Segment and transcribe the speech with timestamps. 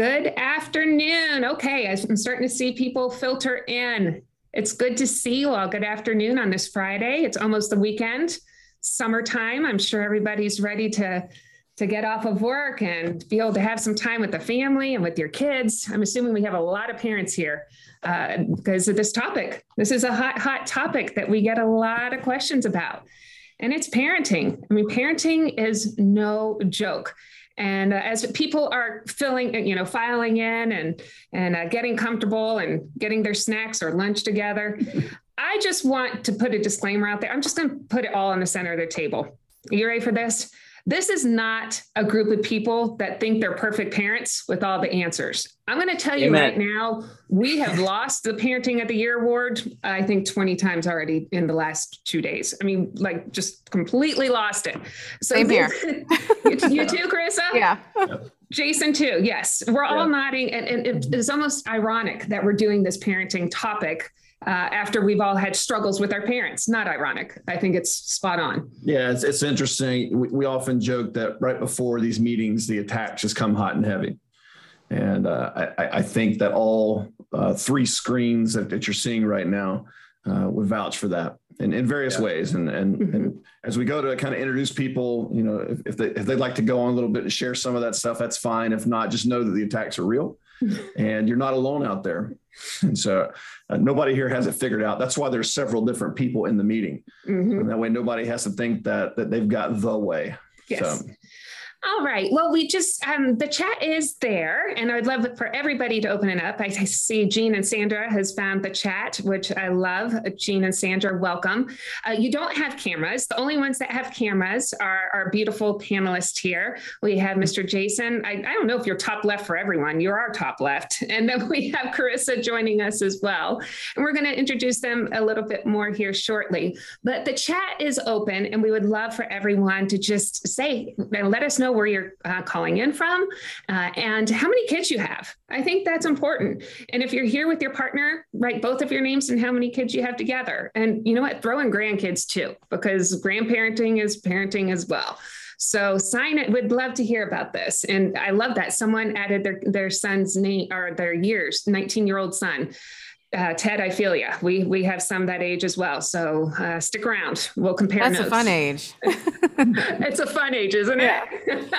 [0.00, 1.44] Good afternoon.
[1.44, 4.22] Okay, I'm starting to see people filter in.
[4.54, 5.68] It's good to see you all.
[5.68, 7.24] Good afternoon on this Friday.
[7.24, 8.38] It's almost the weekend,
[8.80, 9.66] summertime.
[9.66, 11.28] I'm sure everybody's ready to
[11.76, 14.94] to get off of work and be able to have some time with the family
[14.94, 15.90] and with your kids.
[15.92, 17.66] I'm assuming we have a lot of parents here
[18.02, 19.66] uh, because of this topic.
[19.76, 23.02] This is a hot, hot topic that we get a lot of questions about,
[23.58, 24.64] and it's parenting.
[24.70, 27.14] I mean, parenting is no joke.
[27.60, 31.02] And uh, as people are filling, you know, filing in and
[31.34, 34.80] and uh, getting comfortable and getting their snacks or lunch together,
[35.38, 37.30] I just want to put a disclaimer out there.
[37.30, 39.38] I'm just going to put it all on the center of the table.
[39.70, 40.50] Are you ready for this?
[40.86, 44.90] This is not a group of people that think they're perfect parents with all the
[44.90, 45.56] answers.
[45.68, 46.42] I'm going to tell you Amen.
[46.42, 50.86] right now, we have lost the Parenting of the Year award, I think 20 times
[50.86, 52.54] already in the last two days.
[52.60, 54.76] I mean, like just completely lost it.
[55.22, 55.70] So Same here.
[55.84, 57.54] you, you too, Carissa?
[57.54, 57.78] Yeah.
[58.50, 59.20] Jason too.
[59.22, 60.06] Yes, we're all yeah.
[60.06, 64.10] nodding, and, and it's almost ironic that we're doing this parenting topic
[64.46, 66.68] uh, after we've all had struggles with our parents.
[66.68, 67.38] Not ironic.
[67.46, 68.70] I think it's spot on.
[68.82, 70.18] Yeah, it's, it's interesting.
[70.18, 73.84] We, we often joke that right before these meetings, the attacks just come hot and
[73.84, 74.18] heavy.
[74.88, 79.46] And uh, I, I, think that all uh, three screens that, that, you're seeing right
[79.46, 79.86] now
[80.28, 82.22] uh, would vouch for that in, in various yeah.
[82.22, 82.54] ways.
[82.54, 83.14] And, and, mm-hmm.
[83.14, 86.26] and, as we go to kind of introduce people, you know, if, if, they, if
[86.26, 88.38] they'd like to go on a little bit and share some of that stuff, that's
[88.38, 88.72] fine.
[88.72, 90.38] If not, just know that the attacks are real
[90.96, 92.34] and you're not alone out there.
[92.82, 93.30] And so
[93.68, 94.98] uh, nobody here has it figured out.
[94.98, 97.02] That's why there's several different people in the meeting.
[97.26, 97.60] Mm-hmm.
[97.60, 100.36] And that way nobody has to think that that they've got the way.
[100.68, 101.00] Yes.
[101.00, 101.06] So,
[101.82, 102.30] all right.
[102.30, 106.28] Well, we just, um, the chat is there, and I'd love for everybody to open
[106.28, 106.60] it up.
[106.60, 110.12] I, see Jean and Sandra has found the chat, which I love.
[110.36, 111.74] Jean and Sandra, welcome.
[112.06, 113.26] Uh, you don't have cameras.
[113.26, 116.78] The only ones that have cameras are our beautiful panelists here.
[117.02, 117.66] We have Mr.
[117.66, 118.22] Jason.
[118.26, 120.00] I, I don't know if you're top left for everyone.
[120.00, 121.02] You're our top left.
[121.20, 123.60] And then we have Carissa joining us as well.
[123.96, 126.78] And we're going to introduce them a little bit more here shortly.
[127.04, 131.30] But the chat is open, and we would love for everyone to just say and
[131.30, 133.28] let us know know where you're uh, calling in from
[133.68, 135.34] uh, and how many kids you have.
[135.48, 136.64] I think that's important.
[136.90, 139.70] And if you're here with your partner, write both of your names and how many
[139.70, 140.70] kids you have together.
[140.74, 141.42] And you know what?
[141.42, 145.18] Throw in grandkids too, because grandparenting is parenting as well.
[145.58, 146.50] So sign it.
[146.50, 147.84] We'd love to hear about this.
[147.84, 152.16] And I love that someone added their their son's name or their years, 19 year
[152.16, 152.74] old son
[153.36, 154.28] uh, Ted, I feel you.
[154.42, 156.00] We we have some that age as well.
[156.00, 157.50] So uh, stick around.
[157.56, 158.00] We'll compare.
[158.00, 158.26] That's notes.
[158.26, 158.94] a fun age.
[159.58, 161.74] it's a fun age, isn't it?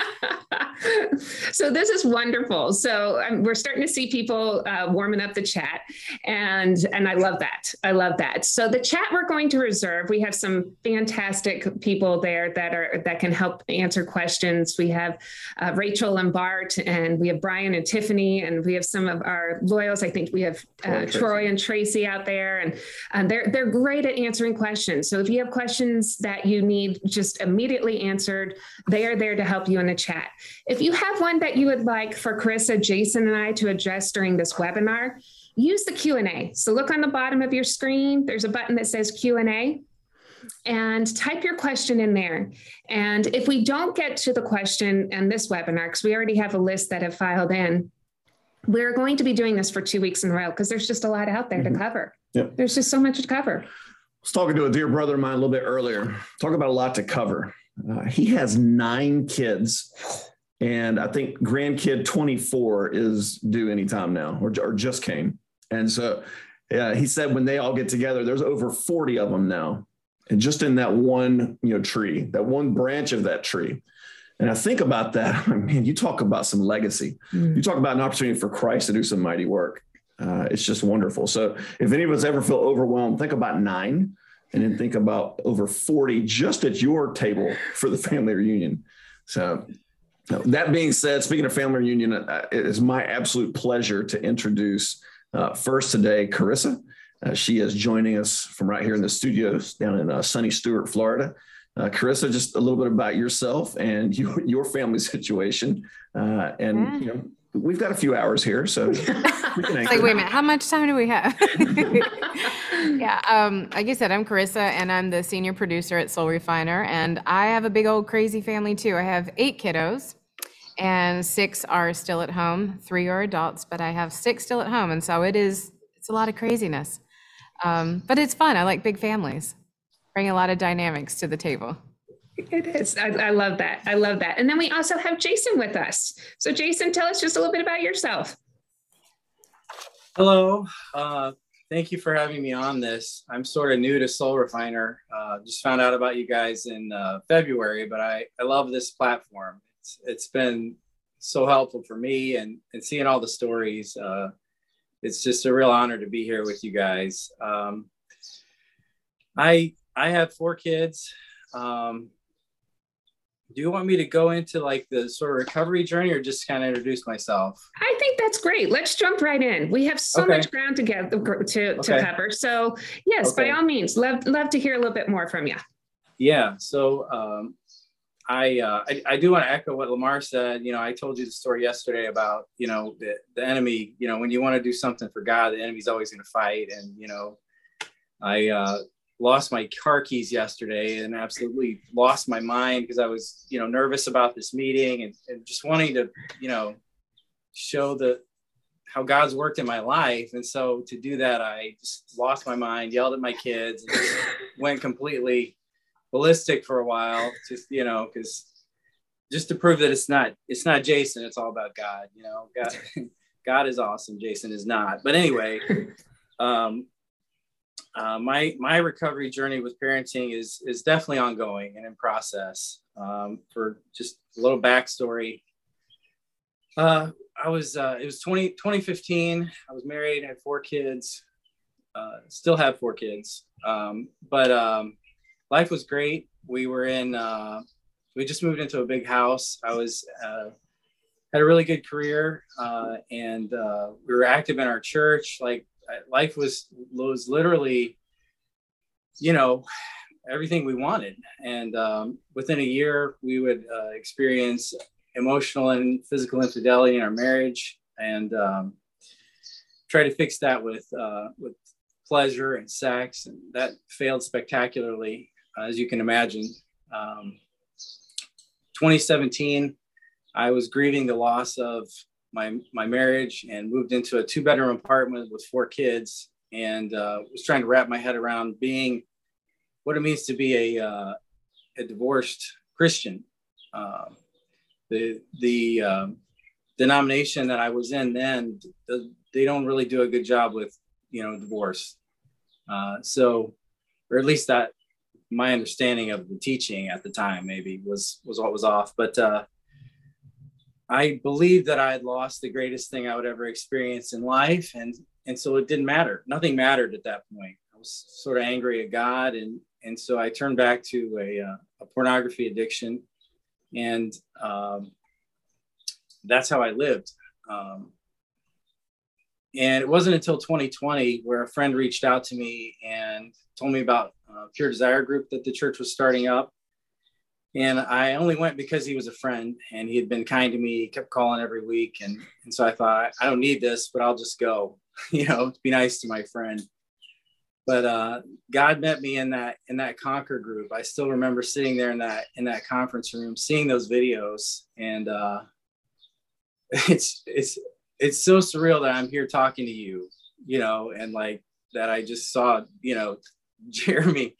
[1.52, 2.72] so this is wonderful.
[2.72, 5.80] So um, we're starting to see people uh, warming up the chat,
[6.24, 7.74] and and I love that.
[7.84, 8.44] I love that.
[8.44, 10.08] So the chat we're going to reserve.
[10.08, 14.76] We have some fantastic people there that are that can help answer questions.
[14.78, 15.18] We have
[15.58, 19.20] uh, Rachel and Bart, and we have Brian and Tiffany, and we have some of
[19.22, 20.02] our loyals.
[20.02, 21.06] I think we have uh,
[21.42, 22.78] Troy and Tracy out there, and
[23.12, 25.08] um, they're they're great at answering questions.
[25.08, 28.56] So if you have questions that you need just immediately answered,
[28.90, 30.28] they are there to help you in the chat.
[30.66, 34.12] If you have one that you would like for Carissa, Jason, and I to address
[34.12, 35.20] during this webinar,
[35.56, 36.52] use the Q&A.
[36.54, 38.24] So look on the bottom of your screen.
[38.24, 39.82] There's a button that says Q&A
[40.64, 42.50] and type your question in there.
[42.88, 46.54] And if we don't get to the question in this webinar, because we already have
[46.54, 47.92] a list that have filed in,
[48.66, 51.04] we're going to be doing this for two weeks in a row because there's just
[51.04, 51.74] a lot out there mm-hmm.
[51.74, 52.14] to cover.
[52.34, 52.56] Yep.
[52.56, 53.64] There's just so much to cover.
[53.64, 53.68] I
[54.22, 56.16] was talking to a dear brother of mine a little bit earlier.
[56.40, 57.54] Talk about a lot to cover.
[57.90, 59.92] Uh, he has nine kids,
[60.60, 65.38] and I think grandkid 24 is due anytime now, or, or just came.
[65.70, 66.22] And so
[66.72, 69.86] uh, he said when they all get together, there's over 40 of them now,
[70.30, 73.82] and just in that one you know tree, that one branch of that tree.
[74.38, 77.18] And I think about that, I mean, man, you talk about some legacy.
[77.32, 77.56] Mm.
[77.56, 79.82] You talk about an opportunity for Christ to do some mighty work.
[80.18, 81.26] Uh, it's just wonderful.
[81.26, 84.16] So if any of us ever feel overwhelmed, think about nine
[84.52, 88.84] and then think about over 40 just at your table for the family reunion.
[89.24, 89.66] So
[90.28, 95.02] that being said, speaking of family reunion, uh, it is my absolute pleasure to introduce
[95.34, 96.82] uh, first today, Carissa.
[97.24, 100.50] Uh, she is joining us from right here in the studios down in uh, sunny
[100.50, 101.34] Stuart, Florida.
[101.76, 105.88] Uh, Carissa, just a little bit about yourself and you, your family situation.
[106.14, 106.98] Uh, and, yeah.
[106.98, 107.22] you know,
[107.54, 110.68] we've got a few hours here, so we can like, wait a minute, how much
[110.68, 111.36] time do we have?
[111.58, 116.84] yeah, um, like I said, I'm Carissa, and I'm the senior producer at Soul Refiner,
[116.84, 118.96] and I have a big old crazy family too.
[118.96, 120.14] I have eight kiddos,
[120.78, 122.78] and six are still at home.
[122.82, 126.08] Three are adults, but I have six still at home, and so it is it's
[126.08, 127.00] a lot of craziness,
[127.64, 128.56] um, but it's fun.
[128.56, 129.54] I like big families
[130.14, 131.76] bring a lot of dynamics to the table.
[132.36, 132.96] It is.
[132.96, 133.82] I, I, love that.
[133.86, 134.38] I love that.
[134.38, 136.14] And then we also have Jason with us.
[136.38, 138.36] So, Jason, tell us just a little bit about yourself.
[140.16, 140.66] Hello.
[140.94, 141.32] Uh,
[141.70, 143.24] thank you for having me on this.
[143.30, 145.00] I'm sort of new to Soul Refiner.
[145.14, 148.90] Uh, just found out about you guys in uh, February, but I, I love this
[148.90, 149.60] platform.
[149.80, 150.76] It's, it's been
[151.18, 153.96] so helpful for me and, and seeing all the stories.
[153.96, 154.30] Uh,
[155.02, 157.30] it's just a real honor to be here with you guys.
[157.40, 157.86] Um,
[159.36, 161.12] I I have four kids.
[161.54, 162.10] Um,
[163.54, 166.48] do you want me to go into like the sort of recovery journey or just
[166.48, 167.62] kind of introduce myself?
[167.76, 168.70] I think that's great.
[168.70, 169.70] Let's jump right in.
[169.70, 170.36] We have so okay.
[170.36, 172.00] much ground to get to, to okay.
[172.02, 172.30] cover.
[172.30, 173.50] So yes, okay.
[173.50, 175.56] by all means, love love to hear a little bit more from you.
[176.18, 176.54] Yeah.
[176.58, 177.54] So um,
[178.28, 180.64] I, uh, I, I do want to echo what Lamar said.
[180.64, 183.94] You know, I told you the story yesterday about you know the the enemy.
[183.98, 186.30] You know, when you want to do something for God, the enemy's always going to
[186.30, 186.70] fight.
[186.72, 187.38] And you know,
[188.22, 188.78] I uh,
[189.22, 193.68] lost my car keys yesterday and absolutely lost my mind because I was, you know,
[193.68, 196.10] nervous about this meeting and, and, just wanting to,
[196.40, 196.74] you know,
[197.52, 198.20] show the
[198.92, 200.30] how God's worked in my life.
[200.34, 204.00] And so to do that, I just lost my mind, yelled at my kids, and
[204.58, 205.56] went completely
[206.10, 207.30] ballistic for a while.
[207.48, 208.44] Just, you know, because
[209.30, 212.08] just to prove that it's not it's not Jason, it's all about God.
[212.14, 212.76] You know, God
[213.46, 214.18] God is awesome.
[214.20, 215.02] Jason is not.
[215.04, 215.60] But anyway,
[216.40, 216.86] um,
[217.94, 222.80] uh, my my recovery journey with parenting is is definitely ongoing and in process.
[222.96, 225.42] Um, for just a little backstory,
[226.76, 227.10] uh,
[227.42, 229.50] I was uh, it was 20, 2015.
[229.68, 231.22] I was married, had four kids,
[231.94, 234.96] uh, still have four kids, um, but um,
[235.50, 236.28] life was great.
[236.46, 237.60] We were in uh,
[238.16, 239.58] we just moved into a big house.
[239.62, 240.50] I was uh,
[241.32, 245.38] had a really good career, and we were active in our church.
[245.42, 245.66] Like
[246.10, 247.98] life was was literally,
[249.18, 249.64] you know,
[250.30, 251.16] everything we wanted.
[251.44, 254.74] And um, within a year, we would uh, experience
[255.14, 258.74] emotional and physical infidelity in our marriage, and um,
[259.88, 261.54] try to fix that with uh, with
[262.06, 266.44] pleasure and sex, and that failed spectacularly, uh, as you can imagine.
[266.94, 267.40] Um,
[268.74, 269.74] 2017,
[270.34, 271.88] I was grieving the loss of
[272.32, 277.20] my my marriage and moved into a two bedroom apartment with four kids and uh,
[277.30, 279.02] was trying to wrap my head around being
[279.84, 281.14] what it means to be a uh,
[281.78, 283.24] a divorced Christian.
[283.72, 284.06] Uh,
[284.90, 286.16] the the um,
[286.78, 288.60] denomination that I was in then
[289.32, 290.76] they don't really do a good job with
[291.10, 291.96] you know divorce.
[292.68, 293.54] Uh, so,
[294.10, 294.72] or at least that
[295.30, 298.94] my understanding of the teaching at the time maybe was was what was off.
[298.96, 299.44] But uh,
[300.92, 304.72] I believed that I had lost the greatest thing I would ever experience in life,
[304.74, 304.94] and
[305.24, 306.22] and so it didn't matter.
[306.26, 307.56] Nothing mattered at that point.
[307.74, 311.40] I was sort of angry at God, and and so I turned back to a,
[311.40, 313.02] uh, a pornography addiction,
[313.74, 314.12] and
[314.42, 314.92] um,
[316.24, 317.10] that's how I lived.
[317.48, 317.92] Um,
[319.54, 323.80] and it wasn't until 2020 where a friend reached out to me and told me
[323.80, 326.52] about a Pure Desire group that the church was starting up
[327.54, 330.58] and I only went because he was a friend and he had been kind to
[330.58, 330.80] me.
[330.80, 331.98] He kept calling every week.
[332.02, 334.78] And, and so I thought, I don't need this, but I'll just go,
[335.10, 336.60] you know, be nice to my friend.
[337.66, 338.20] But uh,
[338.50, 340.72] God met me in that in that Conquer group.
[340.72, 345.08] I still remember sitting there in that in that conference room, seeing those videos, and
[345.08, 345.42] uh,
[346.88, 347.56] it's it's
[348.00, 350.08] it's so surreal that I'm here talking to you,
[350.44, 353.18] you know, and like that I just saw, you know,
[353.70, 354.34] Jeremy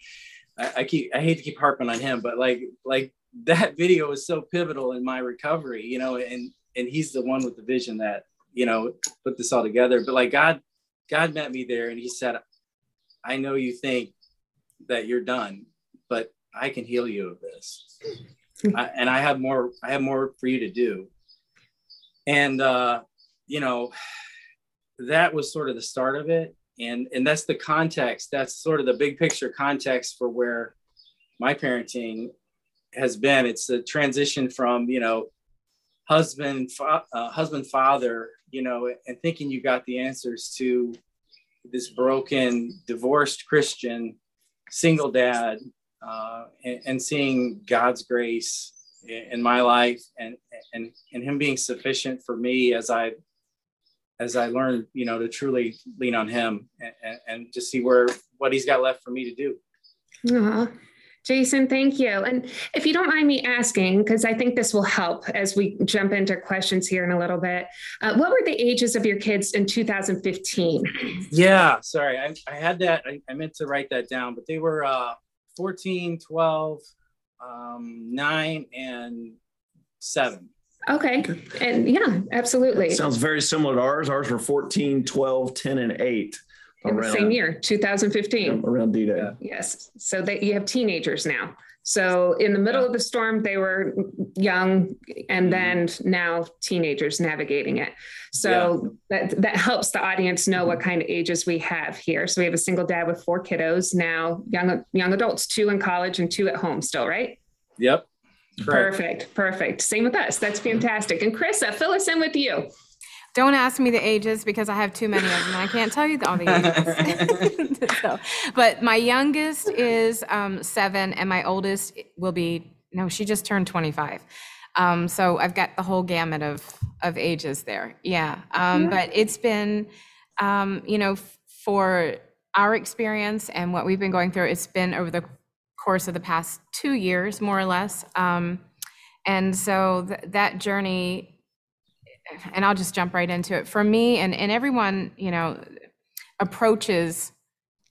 [0.62, 3.12] I, I keep I hate to keep harping on him, but like like
[3.44, 7.44] that video is so pivotal in my recovery, you know, and and he's the one
[7.44, 10.02] with the vision that you know put this all together.
[10.04, 10.60] But like God,
[11.10, 12.38] God met me there, and He said,
[13.24, 14.10] "I know you think
[14.88, 15.66] that you're done,
[16.08, 17.98] but I can heal you of this,
[18.74, 19.70] I, and I have more.
[19.82, 21.08] I have more for you to do."
[22.26, 23.02] And uh,
[23.46, 23.92] you know,
[24.98, 28.80] that was sort of the start of it and and that's the context that's sort
[28.80, 30.74] of the big picture context for where
[31.38, 32.30] my parenting
[32.94, 33.46] has been.
[33.46, 35.26] It's a transition from you know
[36.08, 40.94] husband fa- uh, husband father you know and thinking you got the answers to
[41.72, 44.16] this broken divorced christian
[44.70, 45.58] single dad
[46.06, 48.72] uh, and, and, seeing god's grace
[49.06, 50.36] in, my life and
[50.74, 53.12] and and him being sufficient for me as i
[54.22, 58.06] as I learned, you know, to truly lean on him and, and, just see where
[58.38, 59.56] what he's got left for me to do.
[60.28, 60.72] Aww.
[61.24, 62.08] Jason, thank you.
[62.08, 65.78] And if you don't mind me asking, because I think this will help as we
[65.84, 67.66] jump into questions here in a little bit,
[68.00, 71.28] uh, what were the ages of your kids in 2015?
[71.30, 73.04] Yeah, sorry, I, I had that.
[73.06, 75.14] I, I, meant to write that down, but they were uh,
[75.56, 76.80] 14, 12,
[77.40, 79.34] um, nine and
[80.00, 80.48] seven.
[80.88, 81.24] Okay.
[81.60, 82.90] And yeah, absolutely.
[82.90, 84.08] Sounds very similar to ours.
[84.08, 86.40] Ours were 14, 12, 10, and 8.
[86.84, 88.62] In the same year, 2015.
[88.64, 89.16] Around D Day.
[89.16, 89.30] Yeah.
[89.40, 89.90] Yes.
[89.98, 91.56] So that you have teenagers now.
[91.84, 93.94] So in the middle of the storm, they were
[94.36, 94.94] young,
[95.28, 95.50] and mm-hmm.
[95.50, 97.92] then now teenagers navigating it.
[98.32, 100.88] So that that helps the audience know what mm-hmm.
[100.88, 102.26] kind of ages we have here.
[102.26, 105.80] So we have a single dad with four kiddos now, young young adults, two in
[105.80, 107.38] college and two at home still, right?
[107.78, 108.06] Yep.
[108.60, 108.96] Correct.
[108.96, 109.80] Perfect, perfect.
[109.82, 110.38] Same with us.
[110.38, 111.22] That's fantastic.
[111.22, 112.70] And Krista, fill us in with you.
[113.34, 115.56] Don't ask me the ages because I have too many of them.
[115.56, 117.78] I can't tell you all the ages.
[118.02, 118.18] so,
[118.54, 123.66] but my youngest is um, seven, and my oldest will be no, she just turned
[123.66, 124.22] 25.
[124.76, 126.62] Um, so I've got the whole gamut of
[127.02, 127.96] of ages there.
[128.02, 129.86] Yeah, um, but it's been,
[130.38, 131.16] um, you know,
[131.64, 132.16] for
[132.54, 135.24] our experience and what we've been going through, it's been over the
[135.84, 138.04] course of the past two years, more or less.
[138.14, 138.60] Um,
[139.26, 141.32] and so th- that journey
[142.52, 143.66] and I'll just jump right into it.
[143.66, 145.62] For me and, and everyone, you know,
[146.40, 147.32] approaches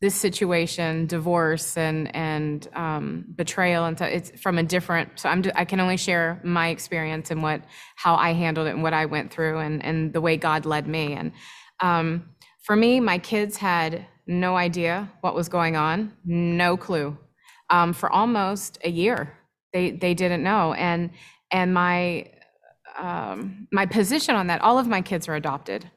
[0.02, 5.20] this situation, divorce and and um, betrayal, and so it's from a different.
[5.20, 7.62] So I'm I can only share my experience and what
[7.96, 10.88] how I handled it and what I went through and and the way God led
[10.88, 11.14] me.
[11.14, 11.32] And
[11.82, 12.30] um,
[12.64, 17.16] for me, my kids had no idea what was going on, no clue.
[17.72, 19.34] Um, for almost a year,
[19.74, 21.10] they they didn't know, and
[21.51, 22.28] and my
[22.98, 25.90] um, my position on that, all of my kids are adopted.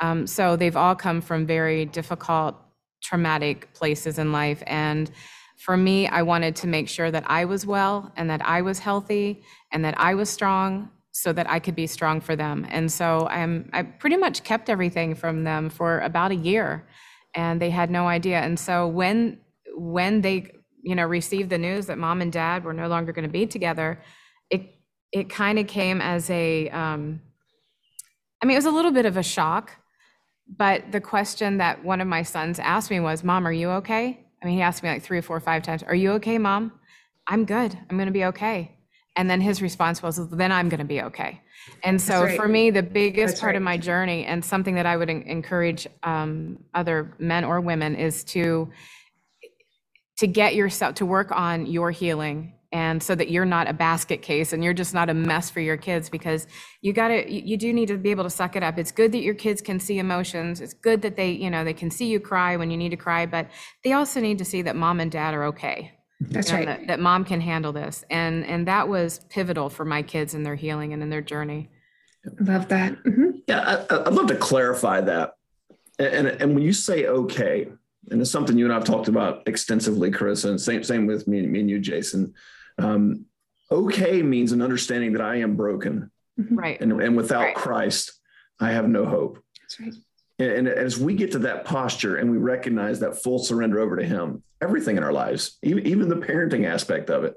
[0.00, 2.56] Um, so they've all come from very difficult,
[3.02, 4.62] traumatic places in life.
[4.66, 5.10] And
[5.56, 8.78] for me, I wanted to make sure that I was well and that I was
[8.78, 9.42] healthy
[9.72, 12.66] and that I was strong so that I could be strong for them.
[12.68, 16.86] And so I'm, I pretty much kept everything from them for about a year
[17.34, 18.40] and they had no idea.
[18.40, 19.38] And so when,
[19.74, 20.50] when they,
[20.86, 23.44] you know, received the news that mom and dad were no longer going to be
[23.44, 24.00] together,
[24.50, 24.62] it
[25.12, 27.20] it kind of came as a um,
[28.40, 29.72] I mean, it was a little bit of a shock,
[30.48, 34.24] but the question that one of my sons asked me was, Mom, are you okay?
[34.40, 36.38] I mean, he asked me like three or four or five times, Are you okay,
[36.38, 36.72] Mom?
[37.26, 37.76] I'm good.
[37.90, 38.76] I'm going to be okay.
[39.16, 41.40] And then his response was, Then I'm going to be okay.
[41.82, 42.36] And so right.
[42.36, 43.56] for me, the biggest That's part right.
[43.56, 47.96] of my journey and something that I would en- encourage um, other men or women
[47.96, 48.70] is to
[50.18, 54.22] to get yourself to work on your healing and so that you're not a basket
[54.22, 56.46] case and you're just not a mess for your kids because
[56.82, 58.90] you got to you you do need to be able to suck it up it's
[58.90, 61.90] good that your kids can see emotions it's good that they you know they can
[61.90, 63.48] see you cry when you need to cry but
[63.84, 66.78] they also need to see that mom and dad are okay That's you know, right.
[66.80, 70.42] that, that mom can handle this and and that was pivotal for my kids in
[70.42, 71.68] their healing and in their journey
[72.40, 73.00] Love that.
[73.04, 73.42] Mhm.
[73.46, 75.36] Yeah, I, I'd love to clarify that.
[76.00, 77.68] And, and, and when you say okay,
[78.10, 81.46] and it's something you and I've talked about extensively, Chris, and same same with me,
[81.46, 82.34] me and you, Jason.
[82.78, 83.26] Um,
[83.70, 87.54] okay means an understanding that I am broken, right and, and without Right.
[87.54, 88.12] Christ,
[88.60, 89.42] I have no hope.
[89.60, 89.94] That's right.
[90.38, 93.96] And, and as we get to that posture and we recognize that full surrender over
[93.96, 97.34] to Him, everything in our lives, even, even the parenting aspect of it,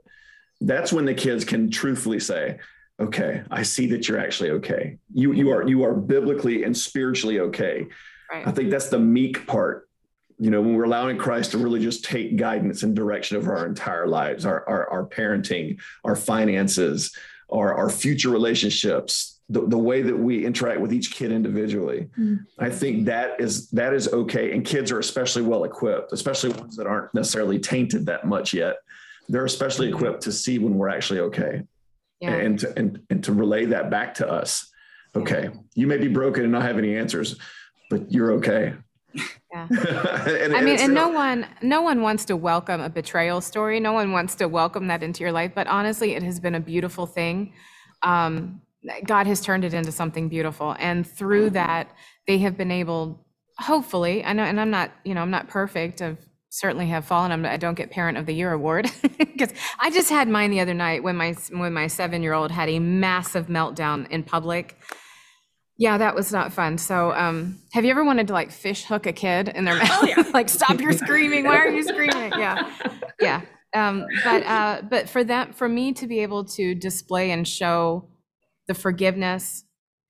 [0.62, 2.60] that's when the kids can truthfully say,
[3.00, 4.98] "Okay, I see that you're actually okay.
[5.14, 7.88] You you are you are biblically and spiritually okay."
[8.32, 9.89] I think that's the meek part.
[10.40, 13.66] You know, when we're allowing Christ to really just take guidance and direction over our
[13.66, 17.16] entire lives, our our, our parenting, our finances,
[17.52, 22.08] our, our future relationships, the, the way that we interact with each kid individually.
[22.18, 22.46] Mm.
[22.58, 24.54] I think that is that is okay.
[24.54, 28.78] And kids are especially well equipped, especially ones that aren't necessarily tainted that much yet.
[29.28, 31.64] They're especially equipped to see when we're actually okay
[32.20, 34.70] yeah and to, and and to relay that back to us.
[35.16, 37.38] Okay, you may be broken and not have any answers,
[37.90, 38.76] but you're okay.
[39.14, 39.68] Yeah.
[39.70, 43.80] and, I mean, it's- and no one, no one wants to welcome a betrayal story.
[43.80, 45.52] No one wants to welcome that into your life.
[45.56, 47.54] But honestly, it has been a beautiful thing.
[48.04, 48.62] Um,
[49.06, 51.90] God has turned it into something beautiful, and through that,
[52.28, 53.26] they have been able,
[53.58, 56.02] hopefully, I know, and I'm not, you know, I'm not perfect.
[56.02, 56.18] I've
[56.50, 57.32] certainly have fallen.
[57.32, 60.62] I'm, I don't get Parent of the Year award because I just had mine the
[60.62, 64.78] other night when my when my seven year old had a massive meltdown in public.
[65.80, 66.78] Yeah, that was not fun.
[66.78, 69.90] So, um, have you ever wanted to like fish hook a kid in their mouth?
[69.90, 70.24] Oh, yeah.
[70.34, 71.46] like, stop your screaming.
[71.46, 72.34] Why are you screaming?
[72.38, 72.70] Yeah,
[73.22, 73.42] yeah.
[73.74, 78.10] Um, but uh, but for that, for me to be able to display and show
[78.68, 79.64] the forgiveness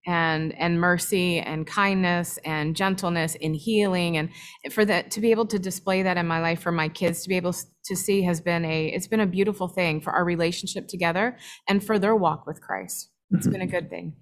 [0.07, 4.29] and and mercy and kindness and gentleness in healing and
[4.71, 7.29] for that to be able to display that in my life for my kids to
[7.29, 10.87] be able to see has been a it's been a beautiful thing for our relationship
[10.87, 13.11] together and for their walk with Christ.
[13.31, 14.15] It's been a good thing.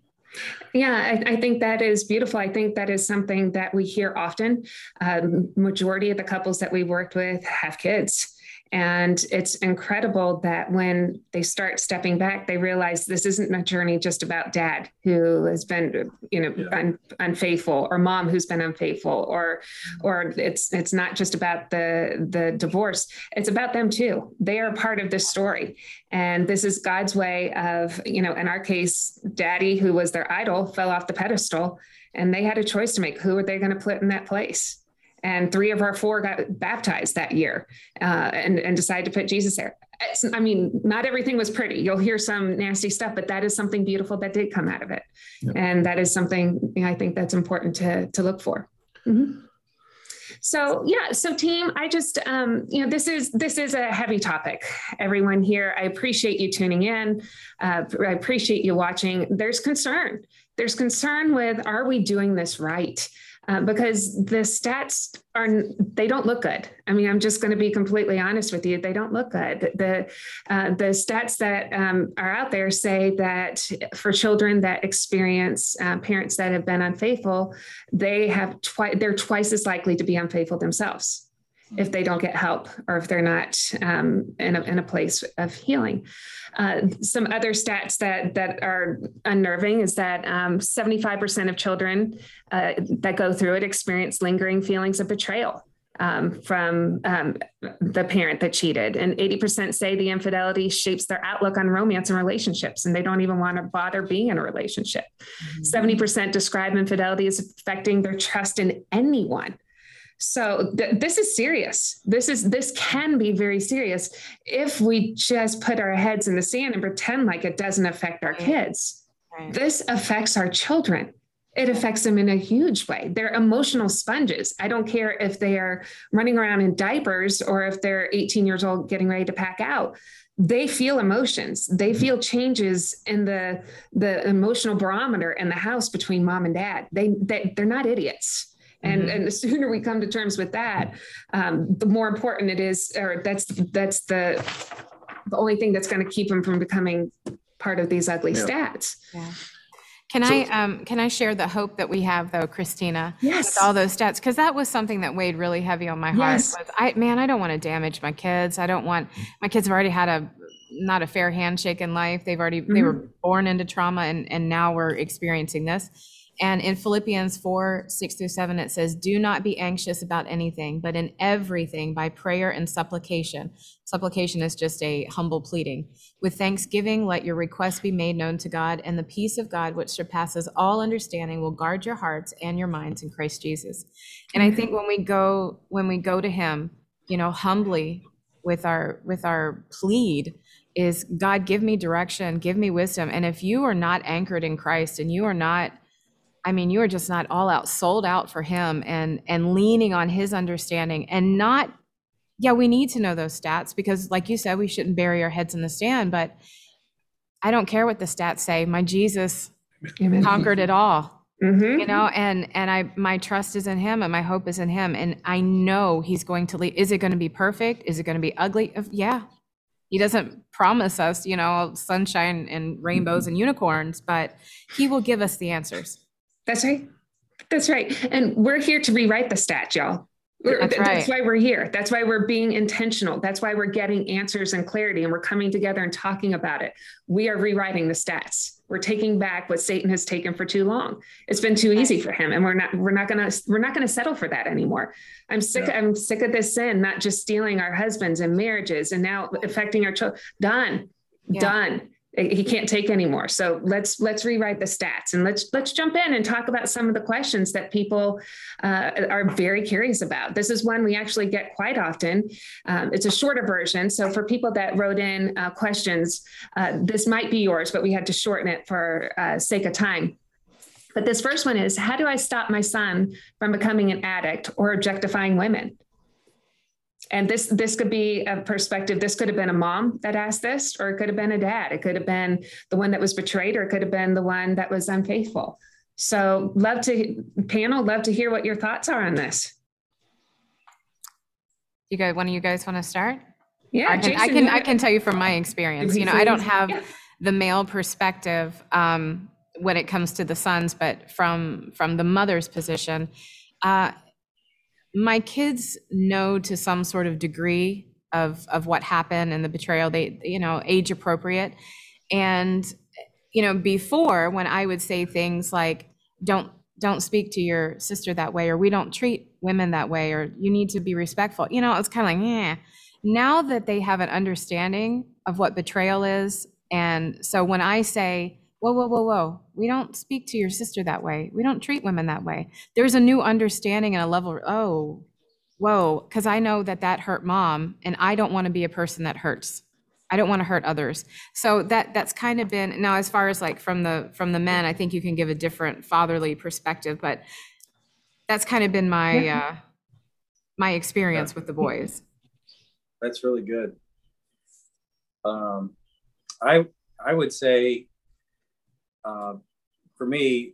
[0.73, 2.39] Yeah, I, I think that is beautiful.
[2.39, 4.63] I think that is something that we hear often.
[5.01, 8.36] Um, majority of the couples that we've worked with have kids.
[8.71, 13.97] And it's incredible that when they start stepping back, they realize this isn't a journey
[13.97, 16.77] just about dad who has been, you know, yeah.
[16.77, 19.61] un, unfaithful, or mom who's been unfaithful, or,
[20.01, 23.07] or it's it's not just about the the divorce.
[23.35, 24.35] It's about them too.
[24.39, 25.77] They are part of this story,
[26.11, 30.31] and this is God's way of, you know, in our case, daddy who was their
[30.31, 31.79] idol fell off the pedestal,
[32.13, 33.19] and they had a choice to make.
[33.21, 34.83] Who are they going to put in that place?
[35.27, 37.67] And three of our four got baptized that year
[37.99, 39.75] uh, and, and decided to put Jesus there.
[39.99, 41.81] It's, I mean, not everything was pretty.
[41.81, 44.89] You'll hear some nasty stuff, but that is something beautiful that did come out of
[44.91, 45.03] it.
[45.41, 45.51] Yeah.
[45.55, 48.69] And that is something you know, I think that's important to, to look for.
[49.05, 49.41] Mm-hmm.
[50.39, 54.19] So yeah, so team, I just um, you know this is this is a heavy
[54.19, 54.63] topic.
[54.99, 57.21] Everyone here, I appreciate you tuning in.
[57.59, 59.25] Uh, I appreciate you watching.
[59.29, 60.23] There's concern.
[60.57, 63.09] There's concern with are we doing this right?
[63.47, 65.63] Uh, because the stats are
[65.93, 66.67] they don't look good.
[66.85, 69.71] I mean, I'm just going to be completely honest with you; they don't look good.
[69.75, 70.07] The
[70.49, 75.97] uh, the stats that um, are out there say that for children that experience uh,
[75.99, 77.53] parents that have been unfaithful,
[77.93, 81.26] they have twice they're twice as likely to be unfaithful themselves
[81.77, 85.23] if they don't get help or if they're not um, in, a, in a place
[85.37, 86.05] of healing.
[86.57, 92.17] Uh, some other stats that that are unnerving is that um, 75% of children
[92.51, 95.63] uh, that go through it experience lingering feelings of betrayal
[95.99, 97.35] um, from um,
[97.81, 98.95] the parent that cheated.
[98.95, 103.21] And 80% say the infidelity shapes their outlook on romance and relationships, and they don't
[103.21, 105.05] even want to bother being in a relationship.
[105.63, 105.95] Mm-hmm.
[105.95, 109.57] 70% describe infidelity as affecting their trust in anyone.
[110.19, 112.01] So th- this is serious.
[112.05, 114.09] This is this can be very serious
[114.45, 118.23] if we just put our heads in the sand and pretend like it doesn't affect
[118.23, 119.03] our kids.
[119.37, 119.53] Right.
[119.53, 121.13] This affects our children.
[121.55, 123.11] It affects them in a huge way.
[123.13, 124.53] They're emotional sponges.
[124.59, 128.63] I don't care if they are running around in diapers or if they're 18 years
[128.63, 129.97] old getting ready to pack out
[130.39, 131.99] they feel emotions they mm-hmm.
[131.99, 133.59] feel changes in the
[133.93, 138.55] the emotional barometer in the house between mom and dad they, they they're not idiots
[138.83, 139.09] and mm-hmm.
[139.09, 140.93] and the sooner we come to terms with that
[141.33, 144.43] um, the more important it is or that's that's the
[145.27, 147.11] the only thing that's going to keep them from becoming
[147.59, 148.45] part of these ugly yeah.
[148.45, 149.31] stats yeah
[150.09, 153.13] can so, I um, can I share the hope that we have though, Christina?
[153.19, 153.55] Yes.
[153.55, 156.35] With all those stats, because that was something that weighed really heavy on my heart.
[156.35, 156.55] Yes.
[156.57, 158.57] Was I man, I don't want to damage my kids.
[158.57, 159.09] I don't want
[159.41, 160.31] my kids have already had a
[160.71, 162.23] not a fair handshake in life.
[162.23, 162.73] They've already mm-hmm.
[162.73, 165.89] they were born into trauma, and and now we're experiencing this.
[166.39, 170.79] And in Philippians 4 6 through 7, it says, Do not be anxious about anything,
[170.79, 173.51] but in everything by prayer and supplication.
[173.85, 175.89] Supplication is just a humble pleading.
[176.21, 179.75] With thanksgiving, let your requests be made known to God, and the peace of God,
[179.75, 183.85] which surpasses all understanding, will guard your hearts and your minds in Christ Jesus.
[184.35, 186.69] And I think when we go, when we go to Him,
[187.07, 188.03] you know, humbly
[188.43, 190.35] with our with our plead,
[190.75, 193.09] is God, give me direction, give me wisdom.
[193.11, 195.71] And if you are not anchored in Christ and you are not
[196.47, 199.93] I mean, you are just not all out sold out for him and and leaning
[199.93, 201.69] on his understanding and not
[202.39, 205.29] yeah, we need to know those stats because like you said, we shouldn't bury our
[205.29, 206.37] heads in the sand, but
[207.41, 208.63] I don't care what the stats say.
[208.65, 209.51] My Jesus
[210.01, 210.23] Amen.
[210.23, 211.25] conquered it all.
[211.43, 211.79] Mm-hmm.
[211.81, 214.69] You know, and and I my trust is in him and my hope is in
[214.69, 214.95] him.
[214.95, 216.75] And I know he's going to lead.
[216.75, 217.83] Is it going to be perfect?
[217.85, 218.71] Is it going to be ugly?
[218.89, 219.23] Yeah.
[219.89, 224.35] He doesn't promise us, you know, sunshine and rainbows and unicorns, but
[224.75, 226.06] he will give us the answers.
[226.47, 226.87] That's right.
[227.49, 227.95] That's right.
[228.11, 230.07] And we're here to rewrite the stat, y'all.
[230.43, 230.85] That's, right.
[230.85, 231.69] That's why we're here.
[231.73, 233.19] That's why we're being intentional.
[233.19, 236.73] That's why we're getting answers and clarity and we're coming together and talking about it.
[237.07, 238.59] We are rewriting the stats.
[238.69, 241.01] We're taking back what Satan has taken for too long.
[241.27, 243.73] It's been too easy for him and we're not we're not going to we're not
[243.73, 244.93] going to settle for that anymore.
[245.29, 245.77] I'm sick yeah.
[245.77, 249.85] I'm sick of this sin not just stealing our husbands and marriages and now affecting
[249.85, 250.19] our children.
[250.39, 250.89] Done.
[251.29, 251.41] Yeah.
[251.41, 253.27] Done he can't take anymore.
[253.27, 256.87] So let's let's rewrite the stats and let's let's jump in and talk about some
[256.87, 258.19] of the questions that people
[258.63, 260.33] uh, are very curious about.
[260.33, 262.27] This is one we actually get quite often.
[262.65, 263.89] Um, it's a shorter version.
[263.89, 266.23] So for people that wrote in uh, questions
[266.55, 269.73] uh, this might be yours but we had to shorten it for uh, sake of
[269.73, 270.17] time.
[270.95, 274.49] But this first one is how do i stop my son from becoming an addict
[274.57, 275.77] or objectifying women
[277.11, 280.41] and this this could be a perspective this could have been a mom that asked
[280.41, 281.71] this or it could have been a dad.
[281.71, 284.21] It could have been the one that was betrayed or it could have been the
[284.21, 285.59] one that was unfaithful.
[285.95, 289.53] So love to panel love to hear what your thoughts are on this.
[291.89, 293.19] You guys one of you guys want to start?
[293.71, 295.95] Yeah i can Jason, I, can I can tell you from my experience.
[295.95, 296.81] You know i don't have yeah.
[297.19, 302.47] the male perspective um, when it comes to the sons but from from the mother's
[302.47, 303.09] position
[303.63, 303.91] uh,
[304.97, 309.89] my kids know to some sort of degree of of what happened and the betrayal.
[309.91, 311.53] They, you know, age appropriate.
[312.11, 312.65] And
[313.33, 315.85] you know, before when I would say things like,
[316.23, 320.13] "Don't don't speak to your sister that way," or "We don't treat women that way,"
[320.13, 322.55] or "You need to be respectful," you know, it's kind of like, yeah.
[323.03, 328.39] Now that they have an understanding of what betrayal is, and so when I say,
[328.59, 331.31] "Whoa, whoa, whoa, whoa," we don't speak to your sister that way.
[331.33, 332.49] We don't treat women that way.
[332.75, 334.39] There's a new understanding and a level.
[334.45, 335.05] Oh,
[335.57, 338.69] whoa, because I know that that hurt mom, and I don't want to be a
[338.69, 339.63] person that hurts.
[340.09, 341.05] I don't want to hurt others.
[341.33, 344.39] So that that's kind of been now as far as like from the from the
[344.39, 347.23] men, I think you can give a different fatherly perspective, but
[348.27, 349.55] that's kind of been my uh
[350.57, 352.01] my experience with the boys.
[353.01, 353.75] That's really good.
[355.25, 355.75] Um,
[356.41, 356.65] I
[357.05, 357.86] I would say,
[359.07, 359.33] uh,
[359.97, 360.53] for me,